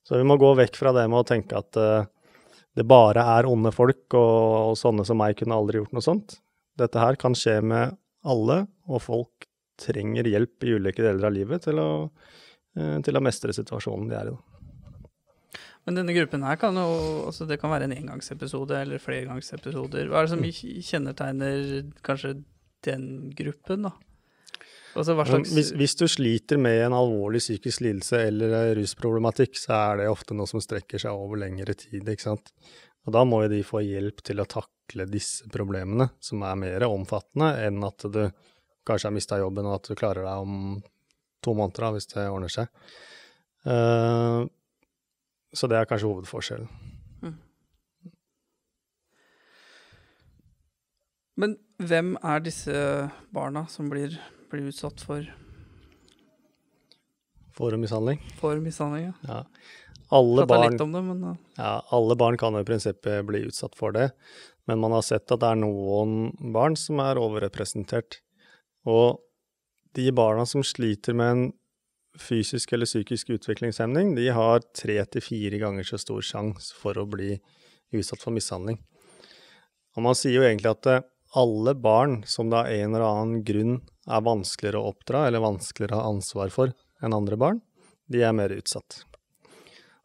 Så 0.03 0.17
vi 0.17 0.25
må 0.27 0.37
gå 0.41 0.49
vekk 0.57 0.77
fra 0.79 0.93
det 0.95 1.05
med 1.07 1.21
å 1.21 1.27
tenke 1.27 1.59
at 1.59 1.77
uh, 1.79 2.05
det 2.75 2.85
bare 2.89 3.23
er 3.37 3.47
onde 3.49 3.71
folk, 3.73 4.05
og, 4.17 4.73
og 4.73 4.79
sånne 4.79 5.05
som 5.07 5.19
meg 5.21 5.37
kunne 5.39 5.57
aldri 5.57 5.81
gjort 5.81 5.93
noe 5.95 6.05
sånt. 6.05 6.39
Dette 6.79 7.01
her 7.01 7.17
kan 7.21 7.35
skje 7.37 7.59
med 7.65 7.97
alle, 8.25 8.63
og 8.89 9.03
folk 9.03 9.47
trenger 9.79 10.27
hjelp 10.29 10.65
i 10.65 10.73
ulike 10.77 11.03
deler 11.03 11.27
av 11.27 11.35
livet 11.35 11.65
til 11.65 11.81
å, 11.81 11.91
eh, 12.77 12.97
til 13.05 13.17
å 13.17 13.23
mestre 13.23 13.53
situasjonen 13.55 14.09
de 14.09 14.17
er 14.19 14.31
i. 14.31 14.37
Men 15.83 15.99
denne 15.99 16.15
gruppen 16.15 16.45
her 16.47 16.55
kan 16.55 16.77
jo 16.79 17.25
altså 17.27 17.45
Det 17.45 17.57
kan 17.59 17.73
være 17.73 17.89
en 17.89 17.95
engangsepisode 17.97 18.71
eller 18.71 19.01
flergangsepisoder. 19.03 20.07
Hva 20.07 20.21
er 20.21 20.29
det 20.29 20.31
som 20.31 20.45
kjennetegner 20.87 21.91
kanskje 22.05 22.37
den 22.87 23.33
gruppen, 23.35 23.89
da? 23.89 23.91
Altså 24.93 25.15
slags 25.17 25.51
Hvis, 25.51 25.71
hvis 25.73 25.95
du 25.97 26.05
sliter 26.07 26.59
med 26.61 26.85
en 26.85 26.95
alvorlig 26.95 27.41
psykisk 27.41 27.81
lidelse 27.81 28.19
eller 28.29 28.75
rusproblematikk, 28.77 29.57
så 29.57 29.73
er 29.79 30.03
det 30.03 30.11
ofte 30.11 30.37
noe 30.37 30.47
som 30.49 30.61
strekker 30.61 31.01
seg 31.01 31.17
over 31.17 31.41
lengre 31.41 31.73
tid, 31.73 32.05
ikke 32.05 32.29
sant. 32.29 32.53
Og 33.03 33.15
da 33.15 33.23
må 33.27 33.41
jo 33.43 33.51
de 33.55 33.63
få 33.65 33.81
hjelp 33.83 34.21
til 34.23 34.39
å 34.39 34.47
takle 34.47 34.69
disse 35.09 35.47
problemene, 35.49 36.09
som 36.19 36.43
er 36.43 36.55
mer 36.59 36.85
omfattende 36.87 37.53
enn 37.65 37.83
at 37.87 38.03
du 38.11 38.23
kanskje 38.85 39.07
har 39.07 39.15
mista 39.15 39.39
jobben 39.39 39.65
og 39.65 39.77
at 39.79 39.89
du 39.89 39.95
klarer 39.95 40.25
deg 40.27 40.43
om 40.43 40.81
to 41.43 41.53
måneder, 41.55 41.85
da, 41.87 41.91
hvis 41.95 42.09
det 42.11 42.25
ordner 42.29 42.51
seg. 42.51 42.67
Eh, 43.65 44.41
så 45.53 45.69
det 45.69 45.77
er 45.79 45.87
kanskje 45.89 46.09
hovedforskjellen. 46.09 46.71
Men 51.39 51.55
hvem 51.81 52.13
er 52.21 52.43
disse 52.45 52.73
barna 53.33 53.65
som 53.71 53.87
blir, 53.89 54.19
blir 54.51 54.69
utsatt 54.69 55.01
for, 55.01 55.25
For 57.53 57.73
mishandling? 57.77 58.19
for 58.37 58.57
mishandling? 58.61 59.09
Ja. 59.09 59.15
Ja. 59.29 59.39
Alle 60.13 60.45
barn 60.45 60.77
det, 60.77 61.01
men 61.01 61.37
Ja, 61.57 61.81
alle 61.89 62.15
barn 62.15 62.37
kan 62.37 62.53
jo 62.53 62.61
i 62.61 62.67
prinsippet 62.67 63.25
bli 63.25 63.47
utsatt 63.47 63.73
for 63.77 63.93
det, 63.95 64.11
men 64.67 64.79
man 64.79 64.95
har 64.95 65.03
sett 65.05 65.31
at 65.31 65.41
det 65.41 65.49
er 65.49 65.59
noen 65.59 66.31
barn 66.55 66.77
som 66.79 67.01
er 67.03 67.19
overrepresentert. 67.19 68.21
Og 68.87 69.19
de 69.97 70.07
barna 70.15 70.45
som 70.49 70.63
sliter 70.65 71.15
med 71.17 71.31
en 71.33 71.43
fysisk 72.19 72.73
eller 72.73 72.87
psykisk 72.87 73.33
utviklingshemning, 73.35 74.13
de 74.15 74.29
har 74.33 74.63
tre 74.77 74.99
til 75.05 75.25
fire 75.25 75.59
ganger 75.61 75.87
så 75.87 75.99
stor 76.01 76.21
sjanse 76.25 76.75
for 76.77 76.97
å 76.99 77.07
bli 77.09 77.35
utsatt 77.93 78.21
for 78.21 78.35
mishandling. 78.35 78.79
Og 79.97 80.05
man 80.05 80.17
sier 80.17 80.39
jo 80.39 80.45
egentlig 80.45 80.71
at 80.73 80.89
eh, 80.89 81.05
alle 81.37 81.73
barn 81.77 82.21
som 82.29 82.49
det 82.49 82.59
av 82.59 82.69
en 82.69 82.93
eller 82.93 83.05
annen 83.07 83.43
grunn 83.45 83.79
er 84.09 84.25
vanskeligere 84.25 84.81
å 84.81 84.93
oppdra, 84.93 85.27
eller 85.27 85.43
vanskeligere 85.43 85.97
å 85.97 86.01
ha 86.01 86.13
ansvar 86.13 86.53
for 86.53 86.73
enn 87.03 87.15
andre 87.15 87.37
barn, 87.39 87.61
de 88.09 88.21
er 88.25 88.35
mer 88.35 88.53
utsatt. 88.53 89.03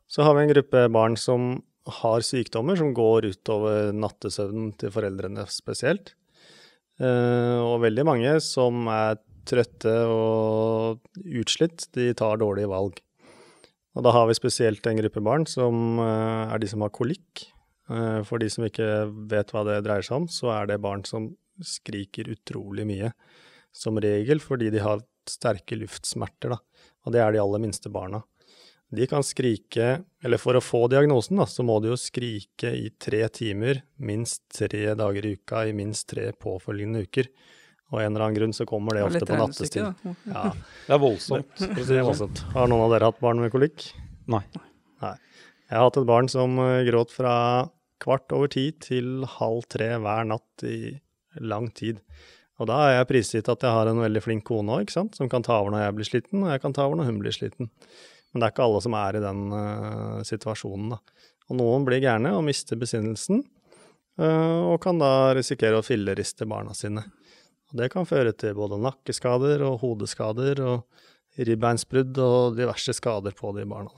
Så 0.08 0.24
har 0.24 0.36
vi 0.36 0.46
en 0.46 0.52
gruppe 0.52 0.86
barn 0.92 1.18
som 1.20 1.58
har 2.00 2.24
sykdommer 2.24 2.78
som 2.78 2.94
går 2.96 3.30
utover 3.32 3.90
nattesøvnen 3.96 4.72
til 4.80 4.92
foreldrene 4.94 5.46
spesielt. 5.52 6.14
Eh, 6.98 7.58
og 7.62 7.82
veldig 7.84 8.04
mange 8.08 8.36
som 8.44 8.88
er 8.92 9.18
trøtte 9.48 9.94
og 10.12 11.04
utslitt, 11.40 11.86
de 11.96 12.10
tar 12.18 12.40
dårlige 12.42 12.70
valg. 12.70 12.98
Og 13.96 14.04
da 14.04 14.12
har 14.14 14.28
vi 14.28 14.36
spesielt 14.36 14.84
en 14.86 14.98
gruppe 15.00 15.22
barn 15.24 15.46
som 15.48 16.00
eh, 16.02 16.52
er 16.52 16.60
de 16.62 16.70
som 16.70 16.84
har 16.84 16.94
kolikk. 16.94 17.46
Eh, 17.88 18.20
for 18.28 18.42
de 18.42 18.50
som 18.52 18.66
ikke 18.66 19.08
vet 19.30 19.54
hva 19.54 19.64
det 19.66 19.82
dreier 19.86 20.04
seg 20.06 20.22
om, 20.22 20.28
så 20.30 20.52
er 20.54 20.70
det 20.70 20.82
barn 20.84 21.04
som 21.08 21.32
skriker 21.64 22.30
utrolig 22.34 22.86
mye. 22.88 23.12
Som 23.74 24.00
regel 24.02 24.42
fordi 24.42 24.70
de 24.74 24.82
har 24.82 25.02
sterke 25.28 25.76
luftsmerter, 25.76 26.54
da. 26.54 26.58
Og 27.06 27.14
det 27.14 27.22
er 27.22 27.34
de 27.34 27.40
aller 27.42 27.62
minste 27.62 27.90
barna. 27.92 28.22
De 28.94 29.04
kan 29.06 29.20
skrike, 29.26 29.98
eller 30.24 30.40
for 30.40 30.56
å 30.56 30.62
få 30.64 30.86
diagnosen, 30.88 31.36
da, 31.36 31.44
så 31.50 31.64
må 31.66 31.76
de 31.84 31.90
jo 31.90 31.98
skrike 32.00 32.70
i 32.72 32.88
tre 32.96 33.26
timer, 33.28 33.82
minst 34.00 34.46
tre 34.56 34.94
dager 34.96 35.26
i 35.28 35.34
uka, 35.36 35.66
i 35.68 35.74
minst 35.76 36.06
tre 36.08 36.30
påfølgende 36.32 37.02
uker. 37.04 37.28
Og 37.90 37.98
av 37.98 38.04
en 38.06 38.12
eller 38.14 38.24
annen 38.26 38.38
grunn 38.38 38.54
så 38.56 38.64
kommer 38.68 38.96
det 38.96 39.04
ofte 39.04 39.24
på 39.28 39.36
nattestid. 39.36 39.84
Ja, 40.28 40.46
Det 40.86 40.94
er 40.96 41.02
voldsomt. 41.02 41.52
det 41.60 41.68
det 41.74 41.84
er 41.84 41.84
sånn. 42.00 42.08
voldsomt. 42.08 42.42
Har 42.56 42.68
noen 42.72 42.84
av 42.86 42.94
dere 42.96 43.10
hatt 43.10 43.20
barn 43.20 43.40
med 43.40 43.52
kolikk? 43.52 43.90
Nei. 44.28 44.42
Jeg 45.68 45.76
har 45.76 45.84
hatt 45.84 45.98
et 46.00 46.08
barn 46.08 46.28
som 46.32 46.56
eh, 46.64 46.82
gråt 46.88 47.10
fra 47.12 47.32
kvart 48.00 48.32
over 48.32 48.48
ti 48.48 48.70
til 48.80 49.26
halv 49.36 49.66
tre 49.68 49.90
hver 50.00 50.24
natt 50.24 50.64
i 50.64 50.94
lang 51.44 51.68
tid. 51.76 51.98
Og 52.58 52.70
da 52.70 52.78
er 52.86 52.94
jeg 52.96 53.08
prisgitt 53.10 53.50
at 53.52 53.62
jeg 53.66 53.74
har 53.76 53.90
en 53.90 54.00
veldig 54.00 54.22
flink 54.24 54.46
kone 54.48 54.78
òg, 54.80 54.88
som 54.90 55.28
kan 55.28 55.44
ta 55.44 55.58
over 55.60 55.74
når 55.74 55.84
jeg 55.84 55.96
blir 55.98 56.08
sliten, 56.08 56.40
og 56.46 56.54
jeg 56.54 56.62
kan 56.64 56.72
ta 56.72 56.86
over 56.88 56.96
når 57.02 57.10
hun 57.10 57.18
blir 57.20 57.36
sliten. 57.36 57.68
Men 58.38 58.44
det 58.44 58.52
er 58.52 58.52
ikke 58.54 58.66
alle 58.68 58.80
som 58.84 58.94
er 58.94 59.16
i 59.18 59.22
den 59.24 59.38
uh, 59.50 60.18
situasjonen, 60.22 60.92
da. 60.94 61.24
Og 61.50 61.58
noen 61.58 61.82
blir 61.88 61.98
gærne 62.04 62.30
og 62.36 62.44
mister 62.46 62.78
besinnelsen, 62.78 63.40
uh, 64.22 64.70
og 64.70 64.76
kan 64.84 65.00
da 65.02 65.32
risikere 65.34 65.80
å 65.80 65.82
filleriste 65.82 66.46
barna 66.46 66.76
sine. 66.78 67.02
Og 67.72 67.80
det 67.80 67.90
kan 67.90 68.06
føre 68.06 68.30
til 68.38 68.54
både 68.54 68.78
nakkeskader 68.78 69.66
og 69.66 69.80
hodeskader 69.82 70.62
og 70.62 71.42
ribbeinsbrudd 71.50 72.22
og 72.22 72.54
diverse 72.60 72.94
skader 72.94 73.34
på 73.34 73.50
de 73.58 73.66
barna. 73.66 73.90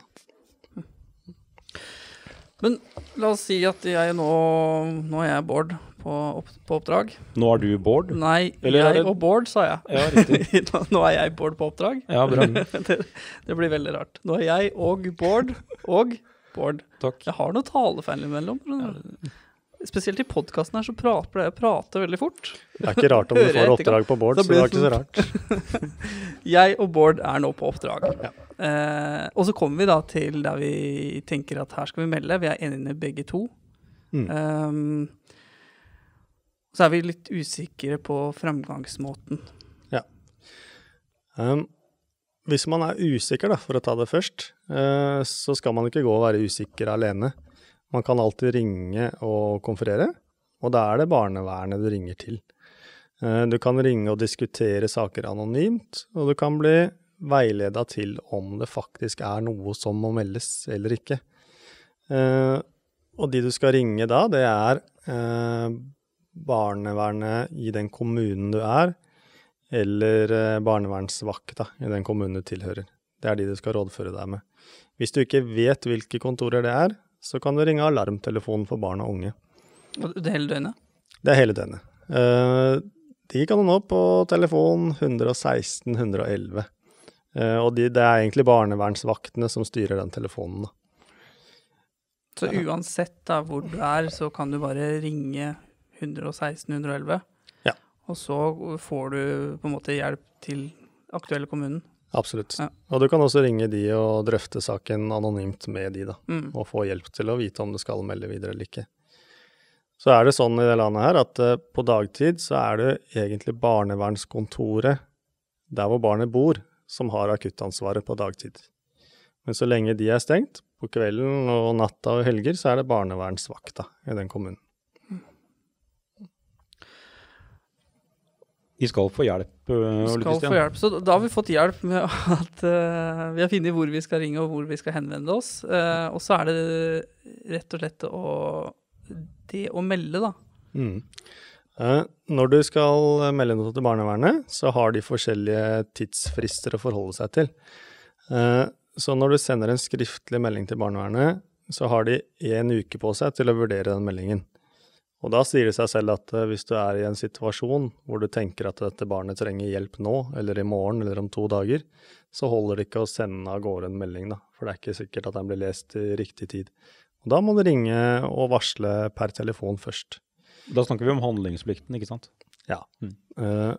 Men 2.65 2.79
la 3.21 3.31
oss 3.35 3.47
si 3.49 3.61
at 3.69 3.85
jeg 3.89 4.15
nå 4.19 4.27
Nå 5.09 5.23
er 5.25 5.31
jeg 5.35 5.47
Bård 5.49 5.75
på, 6.01 6.13
opp, 6.41 6.49
på 6.69 6.79
oppdrag. 6.79 7.11
Nå 7.37 7.51
er 7.55 7.61
du 7.61 7.69
Bård? 7.85 8.13
Nei, 8.17 8.53
Eller 8.65 8.81
er 8.87 8.95
jeg 8.95 9.03
det- 9.03 9.11
og 9.11 9.19
Bård, 9.21 9.49
sa 9.51 9.67
jeg. 9.67 9.81
Ja, 9.93 10.07
nå, 10.95 11.03
er 11.05 11.17
jeg 11.19 11.35
Bård 11.37 11.59
på 11.61 11.69
oppdrag. 11.69 12.01
Ja, 12.09 12.23
bra. 12.31 12.47
det, 12.89 12.97
det 13.47 13.57
blir 13.59 13.73
veldig 13.73 13.93
rart. 13.99 14.21
Nå 14.25 14.39
er 14.41 14.47
jeg 14.49 14.73
og 14.77 15.05
Bård 15.21 15.53
og 15.85 16.17
Bård. 16.57 16.81
Takk. 17.05 17.21
Jeg 17.29 17.37
har 17.37 17.53
noe 17.53 17.67
talefeil 17.69 18.25
imellom. 18.27 18.59
Spesielt 19.89 20.21
i 20.21 20.27
podkasten 20.29 20.77
her 20.81 20.85
så 20.89 20.93
prater 20.97 21.45
jeg 21.47 21.55
prater 21.57 22.03
veldig 22.05 22.19
fort. 22.21 22.51
Det 22.77 22.89
er 22.89 22.97
ikke 22.99 23.13
rart 23.13 23.31
om 23.33 23.39
du 23.41 23.53
får 23.55 23.71
oppdrag 23.77 24.09
på 24.09 24.17
Bård, 24.21 24.41
så 24.41 24.49
det 24.49 24.59
er 24.59 24.73
ikke 24.73 24.83
så 24.83 24.91
rart. 24.97 25.21
Jeg 26.57 26.77
og 26.81 26.91
Bård 26.97 27.21
er 27.25 27.41
nå 27.45 27.53
på 27.57 27.69
oppdrag. 27.71 28.05
Eh, 28.61 29.27
og 29.33 29.47
så 29.49 29.55
kommer 29.57 29.81
vi 29.81 29.89
da 29.89 29.97
til 30.09 30.43
der 30.45 30.61
vi 30.61 31.23
tenker 31.29 31.63
at 31.63 31.73
her 31.79 31.89
skal 31.89 32.05
vi 32.05 32.11
melde. 32.13 32.41
Vi 32.43 32.51
er 32.51 32.61
enige 32.67 32.99
begge 33.01 33.25
to. 33.29 33.47
Mm. 34.13 34.27
Um, 34.27 35.09
så 36.75 36.87
er 36.87 36.93
vi 36.93 37.03
litt 37.07 37.31
usikre 37.31 37.99
på 38.03 38.23
fremgangsmåten. 38.37 39.43
Um, 41.39 41.63
hvis 42.51 42.67
man 42.69 42.83
er 42.85 42.99
usikker, 42.99 43.53
da, 43.53 43.57
for 43.57 43.79
å 43.79 43.81
ta 43.85 43.95
det 43.97 44.09
først, 44.11 44.51
uh, 44.69 45.23
så 45.25 45.55
skal 45.57 45.73
man 45.77 45.87
ikke 45.89 46.03
gå 46.05 46.11
og 46.11 46.25
være 46.27 46.43
usikker 46.43 46.91
alene. 46.93 47.31
Man 47.95 48.05
kan 48.05 48.21
alltid 48.21 48.55
ringe 48.59 49.07
og 49.25 49.63
konferere, 49.65 50.11
og 50.61 50.75
da 50.75 50.85
er 50.91 51.01
det 51.01 51.11
barnevernet 51.11 51.81
du 51.81 51.89
ringer 51.91 52.19
til. 52.21 52.37
Eh, 53.21 53.43
du 53.51 53.57
kan 53.59 53.81
ringe 53.83 54.13
og 54.13 54.21
diskutere 54.21 54.89
saker 54.89 55.27
anonymt, 55.27 56.05
og 56.15 56.31
du 56.31 56.35
kan 56.39 56.59
bli 56.61 56.75
veileda 57.21 57.85
til 57.89 58.17
om 58.35 58.57
det 58.61 58.69
faktisk 58.71 59.23
er 59.27 59.45
noe 59.45 59.75
som 59.77 59.99
må 60.01 60.13
meldes 60.17 60.69
eller 60.73 60.97
ikke. 60.97 61.21
Eh, 62.11 62.57
og 63.21 63.33
de 63.33 63.43
du 63.45 63.51
skal 63.53 63.75
ringe 63.77 64.07
da, 64.09 64.25
det 64.33 64.43
er 64.47 64.81
eh, 65.11 65.69
barnevernet 66.31 67.53
i 67.53 67.73
den 67.75 67.91
kommunen 67.93 68.53
du 68.55 68.61
er, 68.65 68.95
eller 69.71 70.33
eh, 70.35 70.63
barnevernsvakta 70.65 71.69
i 71.85 71.91
den 71.93 72.07
kommunen 72.07 72.41
du 72.41 72.47
tilhører. 72.47 72.89
Det 73.21 73.31
er 73.31 73.37
de 73.37 73.51
du 73.51 73.57
skal 73.59 73.77
rådføre 73.77 74.15
deg 74.15 74.33
med. 74.37 74.45
Hvis 75.01 75.13
du 75.15 75.23
ikke 75.23 75.43
vet 75.45 75.87
hvilke 75.89 76.21
kontorer 76.23 76.65
det 76.65 76.73
er, 76.73 76.97
så 77.21 77.41
kan 77.43 77.57
du 77.57 77.65
ringe 77.65 77.85
alarmtelefonen 77.85 78.67
for 78.69 78.81
barn 78.81 79.03
og 79.05 79.13
unge. 79.13 79.35
Det 80.17 80.33
hele 80.33 80.49
døgnet. 80.49 80.79
Det 81.21 81.33
er 81.33 81.41
hele 81.43 81.57
døgnet. 81.57 81.85
Eh, 82.09 82.81
de 83.31 83.47
kan 83.47 83.61
du 83.61 83.67
nå 83.67 83.77
på 83.87 84.01
telefon 84.31 84.91
116 84.97 85.95
111. 85.95 86.65
Eh, 87.35 87.57
og 87.61 87.75
de, 87.77 87.89
det 87.93 88.03
er 88.03 88.25
egentlig 88.25 88.47
barnevernsvaktene 88.49 89.49
som 89.53 89.67
styrer 89.67 90.01
den 90.01 90.13
telefonen. 90.15 90.67
Da. 90.67 90.75
Så 92.41 92.51
uansett 92.65 93.19
da 93.29 93.41
hvor 93.45 93.67
du 93.67 93.77
er, 93.77 94.09
så 94.13 94.31
kan 94.33 94.53
du 94.53 94.59
bare 94.63 94.97
ringe 95.03 95.55
116 96.01 96.73
111. 96.73 97.21
Ja. 97.69 97.75
Og 98.09 98.19
så 98.19 98.39
får 98.81 99.11
du 99.15 99.23
på 99.61 99.69
en 99.69 99.77
måte 99.77 99.97
hjelp 99.97 100.23
til 100.45 100.71
aktuelle 101.13 101.51
kommunen. 101.51 101.83
Absolutt. 102.17 102.57
Ja. 102.59 102.67
Og 102.91 103.03
du 103.03 103.07
kan 103.11 103.23
også 103.23 103.43
ringe 103.45 103.69
de 103.71 103.85
og 103.95 104.25
drøfte 104.27 104.63
saken 104.65 105.13
anonymt 105.15 105.69
med 105.71 105.95
de, 105.95 106.09
da. 106.09 106.17
Mm. 106.31 106.49
og 106.55 106.67
få 106.67 106.87
hjelp 106.89 107.13
til 107.15 107.31
å 107.31 107.37
vite 107.39 107.63
om 107.63 107.75
du 107.75 107.79
skal 107.79 108.03
melde 108.07 108.31
videre 108.31 108.55
eller 108.55 108.67
ikke. 108.67 108.87
Så 110.01 110.15
er 110.15 110.25
det 110.25 110.33
sånn 110.33 110.57
i 110.59 110.65
det 110.65 110.79
landet 110.81 111.05
her 111.05 111.21
at 111.21 111.43
eh, 111.45 111.59
på 111.61 111.85
dagtid 111.87 112.41
så 112.43 112.57
er 112.57 112.81
det 112.81 112.91
egentlig 113.13 113.55
barnevernskontoret 113.61 115.05
der 115.71 115.91
hvor 115.93 116.01
barnet 116.03 116.33
bor, 116.33 116.59
som 116.91 117.13
har 117.15 117.31
akuttansvaret 117.31 118.07
på 118.07 118.17
dagtid. 118.19 118.59
Men 119.47 119.57
så 119.57 119.69
lenge 119.69 119.95
de 119.99 120.11
er 120.11 120.23
stengt, 120.23 120.65
på 120.81 120.89
kvelden 120.89 121.51
og 121.53 121.75
natta 121.77 122.17
og 122.19 122.27
helger, 122.27 122.57
så 122.57 122.73
er 122.73 122.81
det 122.81 122.89
barnevernsvakta 122.89 123.85
i 124.09 124.17
den 124.17 124.31
kommunen. 124.33 124.59
De 128.81 128.89
skal 128.89 129.11
få 129.13 129.27
hjelp. 129.27 129.69
øh, 129.69 130.07
Skal 130.09 130.39
få 130.41 130.55
hjelp. 130.57 130.77
Så 130.81 130.89
da 131.05 131.13
har 131.13 131.21
vi 131.21 131.29
fått 131.29 131.51
hjelp 131.53 131.83
med 131.85 132.01
at 132.01 132.63
uh, 132.65 133.27
vi 133.37 133.43
har 133.45 133.51
funnet 133.53 133.77
hvor 133.77 133.93
vi 133.93 134.01
skal 134.01 134.23
ringe 134.23 134.41
og 134.41 134.49
hvor 134.55 134.69
vi 134.71 134.79
skal 134.81 134.97
henvende 134.97 135.35
oss. 135.37 135.51
Uh, 135.69 136.09
og 136.15 136.23
så 136.25 136.39
er 136.39 136.49
det 136.49 136.55
rett 137.53 137.77
og 137.77 137.83
slett 137.83 138.07
å, 138.09 138.23
det 139.53 139.67
å 139.69 139.85
melde, 139.85 140.23
da. 140.25 140.33
Mm. 140.73 140.97
Eh, 141.81 142.03
Når 142.31 142.51
du 142.53 142.59
skal 142.63 143.33
melde 143.35 143.57
noe 143.59 143.73
til 143.75 143.85
barnevernet, 143.85 144.45
så 144.53 144.71
har 144.75 144.93
de 144.93 145.03
forskjellige 145.03 145.87
tidsfrister 145.97 146.77
å 146.77 146.83
forholde 146.83 147.17
seg 147.17 147.33
til. 147.39 147.51
Eh, 148.31 148.67
Så 148.99 149.15
når 149.15 149.31
du 149.31 149.39
sender 149.39 149.71
en 149.71 149.79
skriftlig 149.79 150.41
melding 150.43 150.67
til 150.67 150.77
barnevernet, 150.77 151.43
så 151.71 151.89
har 151.89 152.05
de 152.05 152.21
én 152.43 152.69
uke 152.75 152.99
på 152.99 153.15
seg 153.15 153.33
til 153.35 153.49
å 153.49 153.55
vurdere 153.55 153.95
den 153.95 154.05
meldingen. 154.05 154.45
Og 155.23 155.31
da 155.31 155.43
sier 155.45 155.69
det 155.69 155.77
seg 155.77 155.89
selv 155.89 156.15
at 156.17 156.33
eh, 156.35 156.47
hvis 156.51 156.67
du 156.69 156.75
er 156.75 156.99
i 156.99 157.07
en 157.07 157.17
situasjon 157.17 157.91
hvor 158.05 158.21
du 158.21 158.27
tenker 158.29 158.69
at 158.69 158.83
dette 158.83 159.09
barnet 159.09 159.39
trenger 159.39 159.71
hjelp 159.71 160.01
nå, 160.03 160.17
eller 160.37 160.59
i 160.59 160.67
morgen, 160.67 161.03
eller 161.03 161.19
om 161.23 161.29
to 161.33 161.47
dager, 161.49 161.85
så 162.33 162.51
holder 162.51 162.77
det 162.77 162.89
ikke 162.89 163.05
å 163.05 163.11
sende 163.11 163.49
av 163.49 163.63
gårde 163.65 163.89
en 163.89 164.01
melding, 164.01 164.33
da. 164.35 164.41
For 164.57 164.67
det 164.67 164.73
er 164.73 164.81
ikke 164.81 164.99
sikkert 165.01 165.31
at 165.31 165.39
den 165.39 165.49
blir 165.49 165.63
lest 165.63 165.97
i 165.97 166.17
riktig 166.19 166.51
tid. 166.51 166.73
Og 167.25 167.33
da 167.33 167.41
må 167.45 167.55
du 167.57 167.63
ringe 167.65 168.01
og 168.27 168.51
varsle 168.53 169.11
per 169.15 169.33
telefon 169.37 169.81
først. 169.81 170.21
Da 170.75 170.85
snakker 170.87 171.09
vi 171.09 171.15
om 171.15 171.23
handlingsplikten, 171.25 171.97
ikke 171.99 172.09
sant? 172.09 172.31
Eh, 173.41 173.75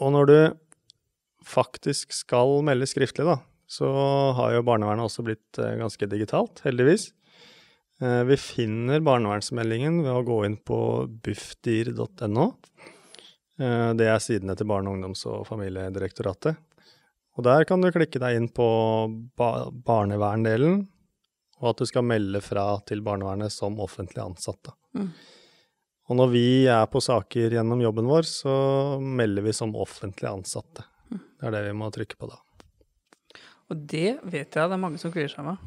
og 0.00 0.14
når 0.14 0.30
du 0.30 0.38
faktisk 1.44 2.14
skal 2.16 2.58
melde 2.66 2.88
skriftlig, 2.88 3.26
da, 3.28 3.38
så 3.70 3.88
har 4.36 4.54
jo 4.54 4.64
barnevernet 4.66 5.06
også 5.08 5.24
blitt 5.26 5.60
eh, 5.60 5.76
ganske 5.80 6.08
digitalt, 6.10 6.62
heldigvis. 6.66 7.10
Eh, 8.02 8.22
vi 8.28 8.36
finner 8.40 9.04
barnevernsmeldingen 9.04 10.02
ved 10.04 10.12
å 10.12 10.24
gå 10.26 10.40
inn 10.48 10.58
på 10.60 10.78
buffdir.no. 11.24 12.46
Eh, 13.60 13.90
det 13.98 14.08
er 14.10 14.22
sidene 14.22 14.56
til 14.58 14.68
Barne-, 14.70 14.94
ungdoms- 14.96 15.26
og 15.30 15.46
familiedirektoratet. 15.48 16.58
Og 17.34 17.46
der 17.46 17.66
kan 17.66 17.82
du 17.82 17.90
klikke 17.94 18.20
deg 18.22 18.38
inn 18.38 18.50
på 18.54 18.66
ba 19.38 19.70
barneverndelen, 19.86 20.84
og 21.62 21.70
at 21.72 21.80
du 21.82 21.88
skal 21.88 22.06
melde 22.06 22.42
fra 22.44 22.76
til 22.86 23.02
barnevernet 23.02 23.50
som 23.50 23.78
offentlig 23.82 24.22
ansatt. 24.22 24.60
Da. 24.68 24.74
Mm. 24.98 25.08
Og 26.10 26.18
når 26.18 26.32
vi 26.34 26.46
er 26.68 26.84
på 26.92 27.00
saker 27.00 27.54
gjennom 27.56 27.80
jobben 27.80 28.08
vår, 28.10 28.26
så 28.28 28.54
melder 29.00 29.46
vi 29.46 29.54
som 29.56 29.72
offentlig 29.80 30.28
ansatte. 30.28 30.84
Det 31.10 31.48
er 31.48 31.54
det 31.54 31.62
vi 31.70 31.76
må 31.78 31.88
trykke 31.94 32.18
på 32.20 32.28
da. 32.28 32.36
Og 33.72 33.80
det 33.88 34.18
vet 34.28 34.52
jeg 34.52 34.68
det 34.68 34.76
er 34.76 34.82
mange 34.82 35.00
som 35.00 35.12
kvier 35.14 35.30
seg 35.32 35.46
med. 35.46 35.62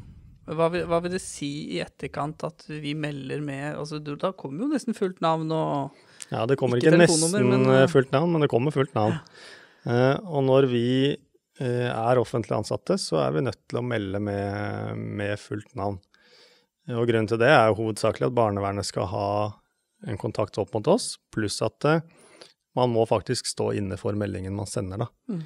Hva 0.48 0.70
vil, 0.72 0.86
hva 0.88 1.00
vil 1.04 1.12
det 1.12 1.20
si 1.20 1.48
i 1.74 1.80
etterkant 1.84 2.40
at 2.46 2.62
vi 2.70 2.94
melder 2.96 3.42
med 3.44 3.74
altså, 3.76 3.98
du- 4.00 4.14
Da 4.16 4.30
kommer 4.32 4.64
jo 4.64 4.68
nesten 4.72 4.94
fullt 4.96 5.18
navn 5.20 5.50
og 5.52 5.90
Ja, 6.30 6.46
det 6.46 6.56
kommer 6.56 6.78
Ikke 6.78 6.92
ikke, 6.94 7.02
nesten 7.02 7.48
men, 7.50 7.66
eh, 7.68 7.82
eh, 7.82 7.86
fullt 7.86 8.12
navn, 8.12 8.32
men 8.32 8.40
det 8.40 8.48
kommer 8.48 8.72
fullt 8.72 8.94
navn. 8.94 9.18
Eh, 9.84 10.16
og 10.24 10.44
når 10.44 10.66
vi 10.70 11.16
eh, 11.60 11.88
er 11.90 12.16
offentlig 12.20 12.56
ansatte, 12.56 12.96
så 12.96 13.18
er 13.26 13.32
vi 13.32 13.40
nødt 13.44 13.60
til 13.68 13.78
å 13.80 13.84
melde 13.84 14.20
med, 14.20 14.96
med 14.96 15.38
fullt 15.38 15.74
navn. 15.76 15.98
Og 16.88 17.06
grunnen 17.08 17.28
til 17.28 17.38
det 17.38 17.48
er 17.52 17.68
jo 17.68 17.74
hovedsakelig 17.82 18.28
at 18.30 18.34
barnevernet 18.36 18.86
skal 18.88 19.06
ha 19.10 19.26
en 20.06 20.20
kontakt 20.20 20.58
opp 20.60 20.74
mot 20.74 20.90
oss, 20.90 21.16
pluss 21.34 21.60
at 21.64 21.86
eh, 21.88 22.04
man 22.78 22.92
må 22.94 23.06
faktisk 23.08 23.48
stå 23.50 23.72
inne 23.78 23.98
for 23.98 24.14
meldingen 24.18 24.54
man 24.56 24.70
sender, 24.70 25.02
da. 25.02 25.08
Mm. 25.30 25.42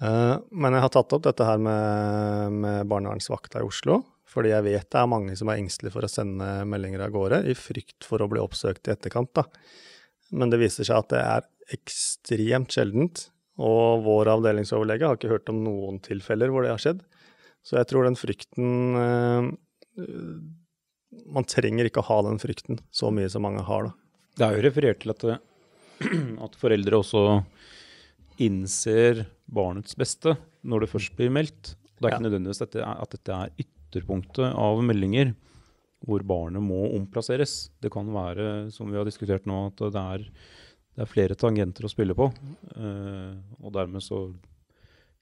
Eh, 0.00 0.36
men 0.50 0.76
jeg 0.76 0.84
har 0.86 0.94
tatt 0.94 1.12
opp 1.16 1.26
dette 1.26 1.46
her 1.46 1.60
med, 1.60 2.56
med 2.62 2.88
barnevernsvakta 2.90 3.60
i 3.60 3.68
Oslo, 3.68 4.00
fordi 4.30 4.54
jeg 4.54 4.66
vet 4.68 4.88
det 4.88 5.00
er 5.00 5.10
mange 5.10 5.34
som 5.36 5.50
er 5.50 5.60
engstelige 5.60 5.96
for 5.96 6.06
å 6.06 6.10
sende 6.10 6.48
meldinger 6.70 7.04
av 7.04 7.14
gårde, 7.14 7.42
i 7.50 7.56
frykt 7.58 8.06
for 8.06 8.22
å 8.22 8.30
bli 8.30 8.42
oppsøkt 8.42 8.88
i 8.88 8.94
etterkant, 8.94 9.32
da. 9.36 9.46
Men 10.30 10.52
det 10.52 10.60
viser 10.62 10.86
seg 10.86 11.02
at 11.02 11.10
det 11.12 11.20
er 11.20 11.48
ekstremt 11.74 12.72
sjeldent, 12.74 13.26
og 13.60 14.06
vår 14.06 14.30
avdelingsoverlege 14.38 15.08
har 15.08 15.18
ikke 15.18 15.32
hørt 15.34 15.50
om 15.52 15.58
noen 15.66 15.98
tilfeller 16.04 16.52
hvor 16.52 16.64
det 16.64 16.72
har 16.72 16.80
skjedd. 16.80 17.02
Så 17.66 17.76
jeg 17.76 17.90
tror 17.90 18.06
den 18.06 18.16
frykten 18.16 18.96
eh, 18.96 19.48
Man 21.30 21.46
trenger 21.48 21.88
ikke 21.88 22.02
å 22.04 22.08
ha 22.10 22.20
den 22.28 22.38
frykten 22.42 22.78
så 22.94 23.10
mye 23.14 23.30
som 23.32 23.42
mange 23.46 23.64
har, 23.66 23.88
da. 23.88 23.96
Det 24.38 24.46
er 24.46 24.56
jo 24.56 24.64
referert 24.68 25.02
til 25.02 25.12
at, 25.14 25.24
at 26.46 26.58
foreldre 26.60 27.00
også 27.02 27.24
innser 28.40 29.26
barnets 29.50 29.96
beste 29.98 30.36
når 30.62 30.84
det 30.84 30.90
først 30.94 31.16
blir 31.18 31.32
meldt. 31.34 31.74
Det 31.98 32.08
er 32.08 32.14
ikke 32.14 32.28
nødvendigvis 32.28 32.62
dette, 32.62 32.84
at 32.86 33.12
dette 33.16 33.36
er 33.36 33.54
ytterpunktet 33.60 34.54
av 34.54 34.80
meldinger 34.86 35.34
hvor 36.06 36.22
barnet 36.24 36.64
må 36.64 36.86
omplasseres. 36.96 37.68
Det 37.82 37.90
kan 37.92 38.08
være, 38.14 38.70
som 38.72 38.88
vi 38.88 38.96
har 38.96 39.04
diskutert 39.08 39.48
nå, 39.48 39.66
at 39.68 39.82
det 39.92 40.00
er, 40.00 40.24
det 40.96 41.04
er 41.04 41.10
flere 41.10 41.36
tangenter 41.36 41.84
å 41.84 41.92
spille 41.92 42.16
på. 42.16 42.30
eh, 42.76 43.34
og 43.60 43.74
dermed 43.76 44.04
så 44.04 44.22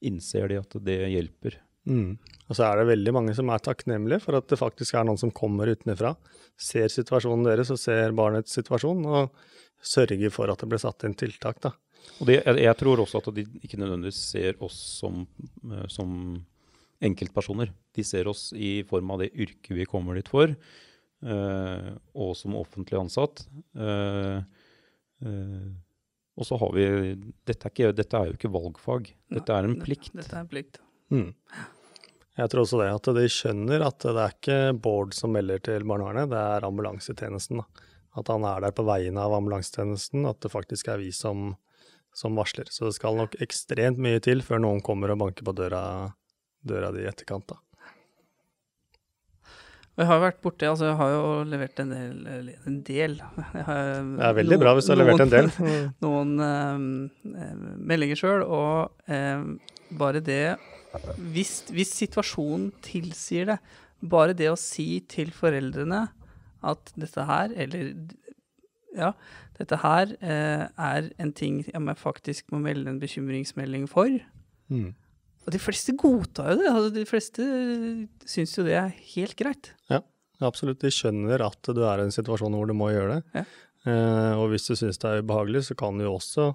innser 0.06 0.52
de 0.52 0.60
at 0.60 0.78
det 0.86 1.00
hjelper. 1.10 1.58
Mm. 1.88 2.16
Og 2.48 2.56
så 2.56 2.64
er 2.66 2.80
det 2.80 2.88
veldig 2.90 3.14
mange 3.16 3.34
som 3.36 3.50
er 3.52 3.62
takknemlige 3.64 4.22
for 4.24 4.38
at 4.38 4.48
det 4.50 4.58
faktisk 4.60 4.96
er 4.96 5.06
noen 5.08 5.20
som 5.20 5.32
kommer 5.34 5.70
utenfra, 5.70 6.14
ser 6.58 6.88
situasjonen 6.92 7.46
deres 7.46 7.70
og 7.74 7.80
ser 7.80 8.16
barnets 8.16 8.56
situasjon, 8.56 9.04
og 9.06 9.34
sørger 9.84 10.32
for 10.34 10.50
at 10.50 10.60
det 10.60 10.68
blir 10.72 10.82
satt 10.82 11.06
inn 11.06 11.16
tiltak, 11.18 11.60
da. 11.64 11.74
Og 12.18 12.28
det, 12.28 12.38
jeg, 12.40 12.60
jeg 12.64 12.78
tror 12.80 13.02
også 13.02 13.20
at 13.20 13.30
de 13.36 13.44
ikke 13.62 13.78
nødvendigvis 13.80 14.20
ser 14.32 14.58
oss 14.64 14.78
som, 14.98 15.26
eh, 15.68 15.86
som 15.92 16.10
enkeltpersoner. 17.04 17.70
De 17.94 18.04
ser 18.06 18.30
oss 18.30 18.48
i 18.56 18.82
form 18.88 19.12
av 19.14 19.22
det 19.22 19.32
yrket 19.34 19.74
vi 19.76 19.86
kommer 19.88 20.18
dit 20.18 20.30
for, 20.30 20.54
øh, 20.54 21.90
og 22.14 22.32
som 22.38 22.56
offentlig 22.58 22.98
ansatt. 22.98 23.44
Øh, 23.76 24.40
øh, 25.26 25.68
og 26.38 26.46
så 26.46 26.58
har 26.58 26.74
vi 26.74 26.84
dette 27.46 27.66
er, 27.66 27.72
ikke, 27.74 27.94
dette 27.98 28.18
er 28.18 28.28
jo 28.28 28.36
ikke 28.38 28.52
valgfag, 28.54 29.08
dette 29.34 29.54
er 29.54 29.66
en 29.66 29.80
plikt. 29.82 30.12
Dette 30.14 30.36
er 30.36 30.44
en 30.46 30.50
plikt. 30.50 30.78
Mm. 31.14 31.28
Jeg 32.38 32.50
tror 32.52 32.62
også 32.62 32.78
det, 32.78 32.88
at 32.94 33.08
de 33.16 33.28
skjønner 33.32 33.82
at 33.82 34.04
det 34.04 34.14
er 34.22 34.34
ikke 34.34 34.58
Bård 34.78 35.14
som 35.16 35.32
melder 35.34 35.62
til 35.64 35.86
barnevernet, 35.88 36.30
det 36.30 36.38
er 36.38 36.66
ambulansetjenesten. 36.68 37.62
Da. 37.62 37.86
At 38.18 38.30
han 38.30 38.46
er 38.46 38.62
der 38.62 38.74
på 38.74 38.86
vegne 38.86 39.24
av 39.24 39.34
ambulansetjenesten, 39.40 40.26
at 40.28 40.38
det 40.44 40.52
faktisk 40.52 40.90
er 40.92 41.02
vi 41.02 41.10
som, 41.14 41.56
som 42.14 42.38
varsler. 42.38 42.70
Så 42.70 42.86
det 42.86 42.98
skal 42.98 43.18
nok 43.18 43.34
ekstremt 43.42 43.98
mye 44.02 44.22
til 44.22 44.44
før 44.46 44.62
noen 44.62 44.84
kommer 44.86 45.14
og 45.14 45.24
banker 45.24 45.46
på 45.46 45.56
døra, 45.58 45.82
døra 46.62 46.92
di 46.94 47.02
i 47.02 47.10
etterkant. 47.10 47.50
Da. 47.50 47.58
Og 49.98 50.04
jeg 50.04 50.08
har 50.12 50.18
jo 50.20 50.22
vært 50.28 50.42
borti 50.46 50.66
Altså, 50.70 50.92
jeg 50.92 50.98
har 51.00 51.10
jo 51.10 51.22
levert 51.50 51.80
en 51.82 51.88
del, 51.90 52.50
en 52.70 52.80
del 52.86 53.16
Det 53.18 54.26
er 54.28 54.36
veldig 54.38 54.58
bra 54.62 54.74
hvis 54.76 54.86
du 54.86 54.92
har 54.94 55.00
levert 55.00 55.24
en 55.24 55.32
del. 55.32 55.48
noen 56.06 56.36
eh, 56.52 56.84
eh, 57.34 57.62
meldinger 57.82 58.20
sjøl, 58.20 58.44
og 58.46 59.10
um, 59.10 59.56
bare 59.98 60.22
det 60.22 60.44
hvis, 61.34 61.60
hvis 61.74 61.92
situasjonen 61.96 62.70
tilsier 62.84 63.52
det, 63.52 63.58
bare 63.98 64.36
det 64.36 64.48
å 64.52 64.58
si 64.58 65.00
til 65.10 65.32
foreldrene 65.34 66.06
at 66.68 66.92
dette 66.98 67.24
her, 67.26 67.52
eller 67.54 67.92
ja, 68.98 69.12
dette 69.58 69.78
her 69.82 70.14
eh, 70.18 70.64
er 70.68 71.10
en 71.20 71.32
ting 71.36 71.60
jeg 71.66 71.98
faktisk 71.98 72.52
må 72.54 72.62
melde 72.62 72.92
en 72.92 73.00
bekymringsmelding 73.02 73.88
for. 73.90 74.10
Mm. 74.70 74.92
Og 75.46 75.54
de 75.54 75.60
fleste 75.62 75.94
godtar 75.98 76.52
jo 76.52 76.60
det. 76.60 76.70
Altså, 76.70 76.92
de 76.94 77.06
fleste 77.08 77.48
syns 78.28 78.54
jo 78.58 78.66
det 78.66 78.78
er 78.78 78.94
helt 79.14 79.36
greit. 79.38 79.72
Ja, 79.90 80.02
Absolutt, 80.44 80.78
de 80.84 80.90
skjønner 80.94 81.42
at 81.42 81.70
du 81.74 81.80
er 81.82 81.98
i 81.98 82.06
en 82.06 82.14
situasjon 82.14 82.54
hvor 82.54 82.68
du 82.70 82.74
må 82.78 82.92
gjøre 82.94 83.16
det. 83.18 83.40
Ja. 83.40 83.44
Eh, 83.88 84.34
og 84.38 84.52
hvis 84.52 84.68
du 84.68 84.76
syns 84.78 85.00
det 85.02 85.10
er 85.10 85.24
ubehagelig, 85.24 85.64
så 85.68 85.76
kan 85.78 85.98
du 85.98 86.04
jo 86.06 86.14
også 86.14 86.52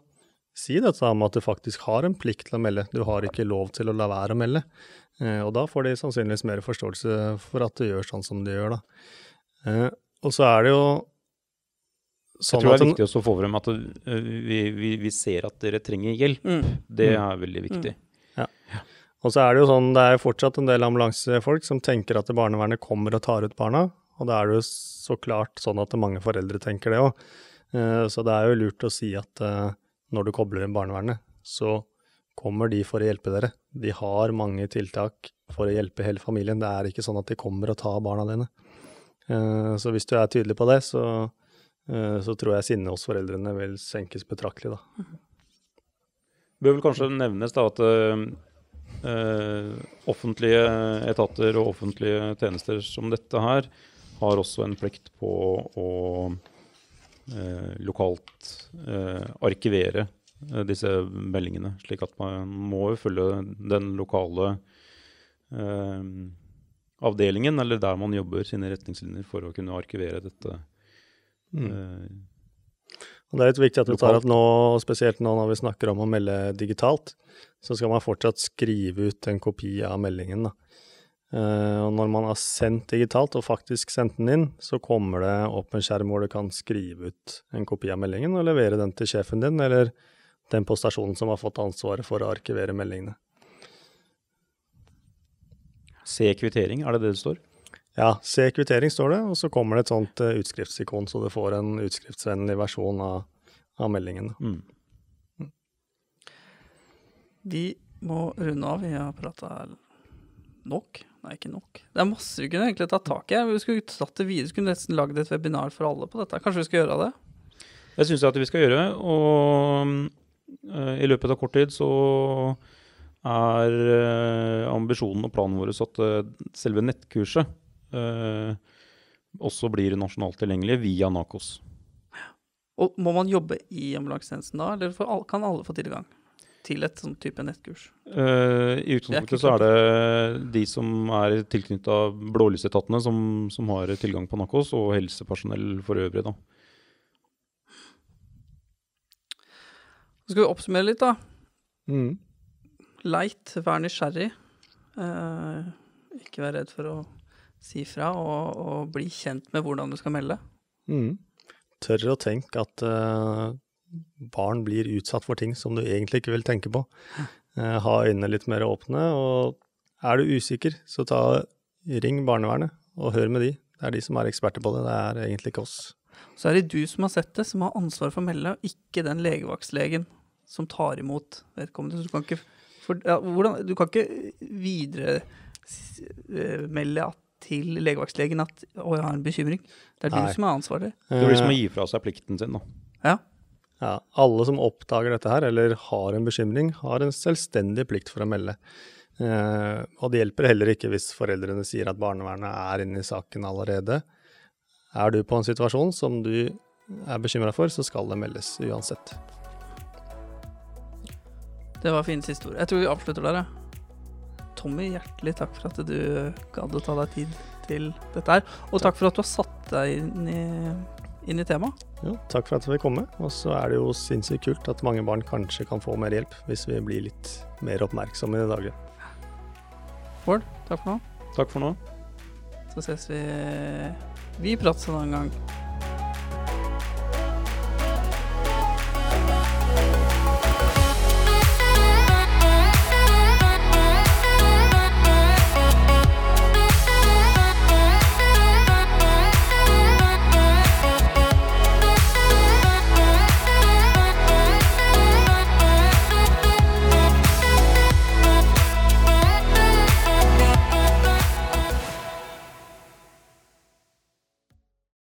si 0.56 0.80
dette 0.84 1.14
med 1.18 1.26
at 1.32 1.38
du 1.40 1.42
faktisk 1.42 1.82
har 1.88 2.06
en 2.08 2.14
plikt 2.16 2.48
til 2.50 2.60
å 2.60 2.62
melde. 2.62 2.86
Du 2.94 3.02
har 3.08 3.26
ikke 3.26 3.46
lov 3.48 3.72
til 3.74 3.90
å 3.90 3.96
la 3.98 4.08
være 4.12 4.36
å 4.36 4.40
melde. 4.40 4.62
Eh, 5.22 5.40
og 5.46 5.52
da 5.56 5.64
får 5.70 5.88
de 5.88 5.96
sannsynligvis 6.00 6.44
mer 6.50 6.62
forståelse 6.66 7.18
for 7.42 7.66
at 7.66 7.76
du 7.80 7.88
gjør 7.90 8.06
sånn 8.08 8.24
som 8.26 8.44
du 8.46 8.52
gjør, 8.54 8.76
da. 8.78 8.80
Eh, 9.70 9.90
og 10.24 10.32
så 10.34 10.46
er 10.48 10.64
det 10.68 10.72
jo 10.74 10.86
Jeg 12.40 12.46
sånn 12.50 12.62
tror 12.64 12.74
det 12.74 12.82
er 12.82 12.90
viktig 12.92 13.06
å 13.08 13.22
få 13.24 13.34
frem 13.40 13.56
at 13.60 13.68
eh, 13.72 14.22
vi, 14.50 14.60
vi, 14.76 14.92
vi 15.02 15.12
ser 15.14 15.46
at 15.48 15.58
dere 15.64 15.80
trenger 15.86 16.16
hjelp. 16.18 16.44
Mm. 16.44 16.64
Det 16.90 17.10
Mm. 17.14 17.22
er 17.32 17.38
veldig 17.46 17.64
viktig. 17.70 17.96
Og 19.24 19.32
så 19.32 19.40
er 19.40 19.54
det 19.56 19.62
jo 19.62 19.68
sånn, 19.70 19.94
det 19.96 20.02
er 20.04 20.18
fortsatt 20.20 20.58
en 20.60 20.66
del 20.68 20.84
ambulansefolk 20.84 21.64
som 21.64 21.80
tenker 21.80 22.18
at 22.20 22.28
barnevernet 22.36 22.82
kommer 22.84 23.16
og 23.16 23.22
tar 23.24 23.46
ut 23.48 23.54
barna, 23.56 23.86
og 24.20 24.28
da 24.28 24.42
er 24.42 24.50
det 24.50 24.58
jo 24.58 24.64
så 24.68 25.16
klart 25.16 25.62
sånn 25.64 25.80
at 25.80 25.96
mange 25.96 26.20
foreldre 26.20 26.60
tenker 26.60 26.92
det 26.92 27.00
òg. 27.00 27.14
Så 28.12 28.20
det 28.28 28.34
er 28.36 28.50
jo 28.52 28.58
lurt 28.66 28.84
å 28.84 28.92
si 28.92 29.14
at 29.16 29.40
når 30.14 30.28
du 30.28 30.36
kobler 30.36 30.66
inn 30.66 30.76
barnevernet, 30.76 31.22
så 31.44 31.82
kommer 32.40 32.70
de 32.72 32.82
for 32.88 33.04
å 33.04 33.08
hjelpe 33.08 33.34
dere. 33.34 33.52
De 33.70 33.94
har 33.94 34.34
mange 34.36 34.66
tiltak 34.72 35.32
for 35.54 35.70
å 35.70 35.74
hjelpe 35.74 36.06
hele 36.06 36.22
familien. 36.22 36.62
Det 36.62 36.70
er 36.70 36.90
ikke 36.90 37.06
sånn 37.06 37.20
at 37.20 37.30
de 37.30 37.38
kommer 37.40 37.74
og 37.74 37.80
tar 37.82 38.00
barna 38.06 38.26
dine. 38.30 38.48
Eh, 39.30 39.76
Så 39.78 39.94
hvis 39.94 40.08
du 40.10 40.16
er 40.18 40.28
tydelig 40.28 40.58
på 40.58 40.68
det, 40.70 40.80
så, 40.84 41.32
eh, 41.90 42.20
så 42.22 42.36
tror 42.36 42.58
jeg 42.58 42.70
sinnet 42.70 42.92
hos 42.94 43.06
foreldrene 43.06 43.54
vil 43.58 43.78
senkes 43.78 44.26
betraktelig, 44.28 44.78
da. 44.78 45.06
bør 46.64 46.78
vel 46.78 46.86
kanskje 46.86 47.12
nevnes 47.12 47.54
da 47.54 47.66
at 47.68 47.80
eh, 47.84 49.74
offentlige 50.08 50.64
etater 51.12 51.58
og 51.60 51.74
offentlige 51.74 52.38
tjenester 52.40 52.80
som 52.82 53.10
dette 53.12 53.42
her 53.42 53.68
har 54.22 54.40
også 54.40 54.64
en 54.64 54.78
plikt 54.80 55.12
på 55.20 55.32
å 55.76 55.90
lokalt 57.80 58.50
eh, 58.88 59.24
arkivere 59.42 60.08
eh, 60.52 60.64
disse 60.68 60.90
meldingene, 61.08 61.76
slik 61.86 62.04
at 62.04 62.14
man 62.20 62.50
må 62.50 62.90
jo 62.94 63.00
følge 63.06 63.28
den 63.72 63.94
lokale 64.00 64.58
eh, 65.54 66.04
avdelingen, 67.04 67.60
eller 67.60 67.82
der 67.82 67.98
man 68.00 68.16
jobber 68.16 68.46
sine 68.48 68.72
retningslinjer 68.72 69.26
for 69.28 69.48
å 69.48 69.54
kunne 69.56 69.76
arkivere 69.76 70.24
dette. 70.24 70.60
Mm. 71.56 71.72
eh, 71.72 73.02
Og 73.32 73.40
Det 73.40 73.46
er 73.46 73.52
litt 73.54 73.64
viktig 73.66 73.84
at 73.84 73.92
du 73.92 73.98
tar 74.00 74.20
at 74.20 74.28
nå, 74.30 74.42
spesielt 74.84 75.24
nå 75.24 75.36
når 75.40 75.54
vi 75.54 75.62
snakker 75.64 75.92
om 75.92 76.04
å 76.04 76.10
melde 76.10 76.38
digitalt, 76.60 77.16
så 77.64 77.76
skal 77.76 77.92
man 77.92 78.04
fortsatt 78.04 78.42
skrive 78.42 79.10
ut 79.10 79.32
en 79.32 79.40
kopi 79.42 79.78
av 79.88 79.98
meldingen. 80.04 80.50
Da. 80.50 80.54
Eh, 81.34 81.80
og 81.82 81.94
når 81.98 82.10
man 82.14 82.28
har 82.30 82.38
sendt 82.38 82.92
digitalt, 82.94 83.34
og 83.40 83.46
faktisk 83.46 83.90
sendt 83.90 84.20
den 84.20 84.30
inn, 84.30 84.44
så 84.62 84.78
kommer 84.84 85.24
det 85.24 85.38
opp 85.50 85.74
en 85.74 85.82
skjerm 85.82 86.12
hvor 86.14 86.22
du 86.22 86.30
kan 86.30 86.52
skrive 86.54 87.10
ut 87.10 87.38
en 87.58 87.66
kopi 87.66 87.90
av 87.90 87.98
meldingen 88.04 88.38
og 88.38 88.46
levere 88.46 88.78
den 88.78 88.94
til 88.94 89.10
sjefen 89.10 89.42
din, 89.42 89.58
eller 89.64 89.90
den 90.54 90.68
på 90.68 90.78
stasjonen 90.78 91.18
som 91.18 91.32
har 91.34 91.42
fått 91.42 91.62
ansvaret 91.64 92.06
for 92.06 92.22
å 92.22 92.30
arkivere 92.36 92.76
meldingene. 92.78 93.16
Se 96.06 96.28
kvittering, 96.38 96.84
er 96.84 96.94
det 96.94 97.02
det 97.02 97.16
det 97.16 97.22
står? 97.24 97.42
Ja, 97.98 98.12
se 98.26 98.46
kvittering 98.54 98.92
står 98.94 99.16
det, 99.16 99.22
og 99.34 99.38
så 99.40 99.50
kommer 99.54 99.80
det 99.80 99.88
et 99.88 99.94
sånt 99.94 100.22
eh, 100.22 100.38
utskriftsikon, 100.38 101.10
så 101.10 101.24
du 101.24 101.32
får 101.34 101.58
en 101.58 101.80
utskriftsvennlig 101.82 102.60
versjon 102.62 103.02
av, 103.02 103.24
av 103.82 103.90
meldingen. 103.94 104.36
Mm. 104.38 105.50
Vi 107.44 107.72
må 108.06 108.34
runde 108.38 108.68
av. 108.68 108.86
Vi 108.86 108.94
har 108.94 109.16
prata 109.18 109.66
nok. 110.70 111.04
Nei, 111.24 111.38
ikke 111.38 111.52
nok. 111.54 111.80
Det 111.94 112.02
er 112.04 112.10
masse 112.10 112.42
vi 112.44 112.50
kunne 112.52 112.68
egentlig 112.68 112.90
tatt 112.92 113.06
tak 113.08 113.32
i. 113.32 113.40
Vi 113.48 113.62
skulle 113.64 113.86
tatt 113.88 114.16
det 114.20 114.28
videre. 114.28 114.48
Vi 114.50 114.54
skulle 114.54 114.74
nesten 114.74 114.98
lagd 114.98 115.20
et 115.20 115.32
webinar 115.32 115.72
for 115.76 115.88
alle 115.88 116.08
på 116.12 116.20
dette. 116.20 116.42
Kanskje 116.44 116.64
vi 116.64 116.68
skal 116.68 116.82
gjøre 116.82 117.00
det? 117.06 117.12
Det 117.94 118.08
syns 118.10 118.24
jeg 118.24 118.34
at 118.34 118.40
vi 118.42 118.50
skal 118.50 118.66
gjøre. 118.66 118.84
Og 119.00 119.94
eh, 120.68 120.96
i 121.06 121.10
løpet 121.10 121.34
av 121.34 121.40
kort 121.40 121.56
tid 121.56 121.74
så 121.74 121.90
er 123.24 123.78
eh, 123.96 124.72
ambisjonen 124.72 125.30
og 125.30 125.34
planen 125.36 125.60
vår 125.62 125.72
at 125.86 126.02
eh, 126.04 126.32
selve 126.58 126.84
nettkurset 126.86 127.60
også 129.44 129.70
blir 129.70 129.94
nasjonalt 130.02 130.40
tilgjengelig 130.42 130.80
via 130.82 131.12
NAKOS. 131.14 131.50
Og 132.82 132.96
må 132.98 133.14
man 133.14 133.30
jobbe 133.30 133.60
i 133.70 133.92
ambulansetjenesten 134.00 134.58
da, 134.58 134.72
eller 134.74 135.22
kan 135.30 135.46
alle 135.46 135.66
få 135.66 135.76
tilgang? 135.78 136.08
Til 136.64 136.86
et 136.88 137.00
sånn 137.02 137.16
type 137.22 137.44
nettkurs? 137.44 137.88
Uh, 138.08 138.80
I 138.80 138.98
utgangspunktet 138.98 139.42
så 139.42 139.54
er 139.54 139.64
det 139.64 140.52
de 140.56 140.64
som 140.70 141.10
er 141.20 141.42
tilknytta 141.52 141.98
blålysetatene 142.36 143.02
som, 143.04 143.18
som 143.54 143.72
har 143.76 143.94
tilgang 144.00 144.28
på 144.32 144.40
Nakos, 144.40 144.74
og 144.78 144.94
helsepersonell 144.96 145.82
for 145.86 146.00
øvrig, 146.04 146.26
da. 146.26 146.36
Så 150.24 150.32
skal 150.32 150.44
vi 150.46 150.48
oppsummere 150.48 150.88
litt, 150.88 151.04
da. 151.04 151.18
Mm. 151.92 152.16
Leit, 153.12 153.58
vær 153.66 153.84
nysgjerrig. 153.84 154.30
Uh, 154.96 155.68
ikke 156.22 156.46
vær 156.46 156.56
redd 156.60 156.72
for 156.72 156.90
å 156.90 156.96
si 157.64 157.84
fra, 157.88 158.12
og, 158.16 158.58
og 158.60 158.96
bli 158.96 159.08
kjent 159.12 159.50
med 159.56 159.64
hvordan 159.66 159.92
du 159.92 160.00
skal 160.00 160.16
melde. 160.16 160.40
Mm. 160.92 161.16
Tør 161.84 162.14
å 162.14 162.20
tenke 162.20 162.64
at 162.64 162.84
eh, 162.86 163.56
barn 164.34 164.64
blir 164.66 164.86
utsatt 164.98 165.26
for 165.26 165.36
ting 165.40 165.54
som 165.58 165.72
du 165.78 165.82
egentlig 165.84 166.18
ikke 166.22 166.34
vil 166.36 166.46
tenke 166.48 166.70
på. 166.74 166.80
Eh, 167.58 167.78
ha 167.86 167.96
øynene 168.08 168.32
litt 168.32 168.48
mer 168.50 168.62
åpne, 168.66 169.02
og 169.14 169.34
er 170.04 170.14
du 170.18 170.24
usikker, 170.36 170.74
så 170.90 171.00
ta, 171.08 171.20
ring 172.04 172.18
barnevernet 172.26 172.72
og 172.98 173.14
hør 173.14 173.30
med 173.34 173.42
de. 173.44 173.52
Det 173.80 173.86
er 173.90 173.94
de 173.96 174.02
som 174.02 174.18
er 174.18 174.26
eksperter 174.30 174.62
på 174.64 174.72
det, 174.76 174.82
det 174.88 174.96
er 174.96 175.14
egentlig 175.28 175.50
ikke 175.52 175.66
oss. 175.66 175.76
Så 176.40 176.44
er 176.50 176.54
det 176.58 176.72
du 176.72 176.82
som 176.88 177.04
har 177.06 177.12
sett 177.14 177.34
det, 177.38 177.46
som 177.50 177.60
har 177.66 177.78
ansvar 177.78 178.10
for 178.14 178.22
å 178.24 178.28
melde, 178.28 178.50
og 178.56 178.62
ikke 178.66 179.06
den 179.06 179.20
legevaktslegen 179.26 180.04
som 180.50 180.64
tar 180.70 180.94
imot 181.02 181.30
vedkommende. 181.60 181.96
Så 182.00 182.04
du 182.08 182.12
kan 182.14 182.24
ikke, 182.26 182.42
for, 182.86 182.94
ja, 183.06 183.16
hvordan, 183.20 183.52
du 183.68 183.74
kan 183.78 183.88
ikke 183.92 184.08
videremelde 184.64 187.06
til 187.44 187.66
legevaktslegen 187.84 188.40
at 188.40 188.64
'å, 188.78 188.96
jeg 188.96 189.04
har 189.04 189.14
en 189.14 189.24
bekymring'. 189.24 189.64
Det 190.00 190.06
er 190.08 190.16
Nei. 190.16 190.28
du 190.28 190.34
som 190.34 190.44
har 190.44 190.56
ansvaret. 190.56 190.94
Det 191.10 191.28
blir 191.28 191.36
som 191.36 191.50
Eh, 191.50 191.54
å 191.54 191.60
gi 191.60 191.68
fra 191.68 191.86
seg 191.88 192.02
plikten 192.04 192.40
sin, 192.40 192.54
da. 192.54 192.60
Ja. 193.04 193.18
Ja, 193.84 193.98
alle 194.16 194.46
som 194.48 194.62
oppdager 194.64 195.12
dette 195.12 195.28
her, 195.28 195.44
eller 195.50 195.76
har 195.90 196.16
en 196.16 196.24
bekymring, 196.24 196.70
har 196.80 197.04
en 197.04 197.12
selvstendig 197.12 197.84
plikt 197.90 198.12
for 198.14 198.24
å 198.24 198.28
melde. 198.32 198.56
Eh, 199.20 199.82
og 200.00 200.14
det 200.14 200.22
hjelper 200.22 200.48
heller 200.54 200.72
ikke 200.72 200.88
hvis 200.94 201.10
foreldrene 201.18 201.66
sier 201.68 201.90
at 201.92 202.00
barnevernet 202.00 202.48
er 202.48 202.86
inne 202.86 203.02
i 203.04 203.08
saken 203.08 203.44
allerede. 203.50 204.00
Er 204.96 205.12
du 205.12 205.20
på 205.28 205.36
en 205.36 205.48
situasjon 205.48 205.92
som 205.96 206.22
du 206.24 206.48
er 206.48 207.20
bekymra 207.20 207.52
for, 207.56 207.68
så 207.68 207.84
skal 207.84 208.08
det 208.08 208.22
meldes 208.22 208.56
uansett. 208.64 209.18
Det 211.84 211.92
var 211.92 212.08
fin 212.08 212.24
siste 212.24 212.48
ord. 212.48 212.58
Jeg 212.62 212.72
tror 212.72 212.84
vi 212.86 212.92
avslutter 212.94 213.28
der, 213.28 213.42
jeg. 213.42 214.50
Tommy, 214.64 214.94
hjertelig 214.94 215.36
takk 215.42 215.58
for 215.58 215.74
at 215.74 215.84
du 215.84 215.98
gadd 216.56 216.78
å 216.80 216.84
ta 216.86 216.96
deg 217.02 217.18
tid 217.18 217.40
til 217.68 217.90
dette 218.14 218.38
her. 218.38 218.46
Og 218.72 218.80
takk 218.80 218.96
for 218.96 219.10
at 219.10 219.18
du 219.18 219.24
har 219.26 219.28
satt 219.28 219.72
deg 219.74 219.98
inn 219.98 220.30
i, 220.32 220.44
inn 221.30 221.40
i 221.40 221.46
temaet. 221.48 221.86
Jo, 222.04 222.16
takk 222.32 222.50
for 222.50 222.60
at 222.60 222.68
vi 222.68 222.76
fikk 222.76 222.86
komme. 222.86 223.06
Og 223.24 223.32
så 223.34 223.54
er 223.58 223.74
det 223.74 223.80
jo 223.80 223.94
sinnssykt 223.96 224.48
kult 224.48 224.70
at 224.72 224.84
mange 224.86 225.04
barn 225.08 225.24
kanskje 225.26 225.68
kan 225.70 225.84
få 225.84 225.96
mer 226.00 226.16
hjelp, 226.16 226.36
hvis 226.50 226.68
vi 226.70 226.82
blir 226.84 227.08
litt 227.10 227.34
mer 227.64 227.84
oppmerksomme 227.86 228.40
i 228.40 228.44
det 228.44 228.52
daglige. 228.52 228.76
Bård, 230.28 230.46
takk 230.70 230.84
for 230.84 230.94
nå. 230.94 231.00
Takk 231.38 231.52
for 231.52 231.64
nå. 231.64 231.74
Så 232.74 232.88
ses 232.88 233.10
vi 233.12 233.22
Vi 234.42 234.56
prates 234.58 234.88
en 234.90 234.98
annen 234.98 235.14
gang. 235.14 235.63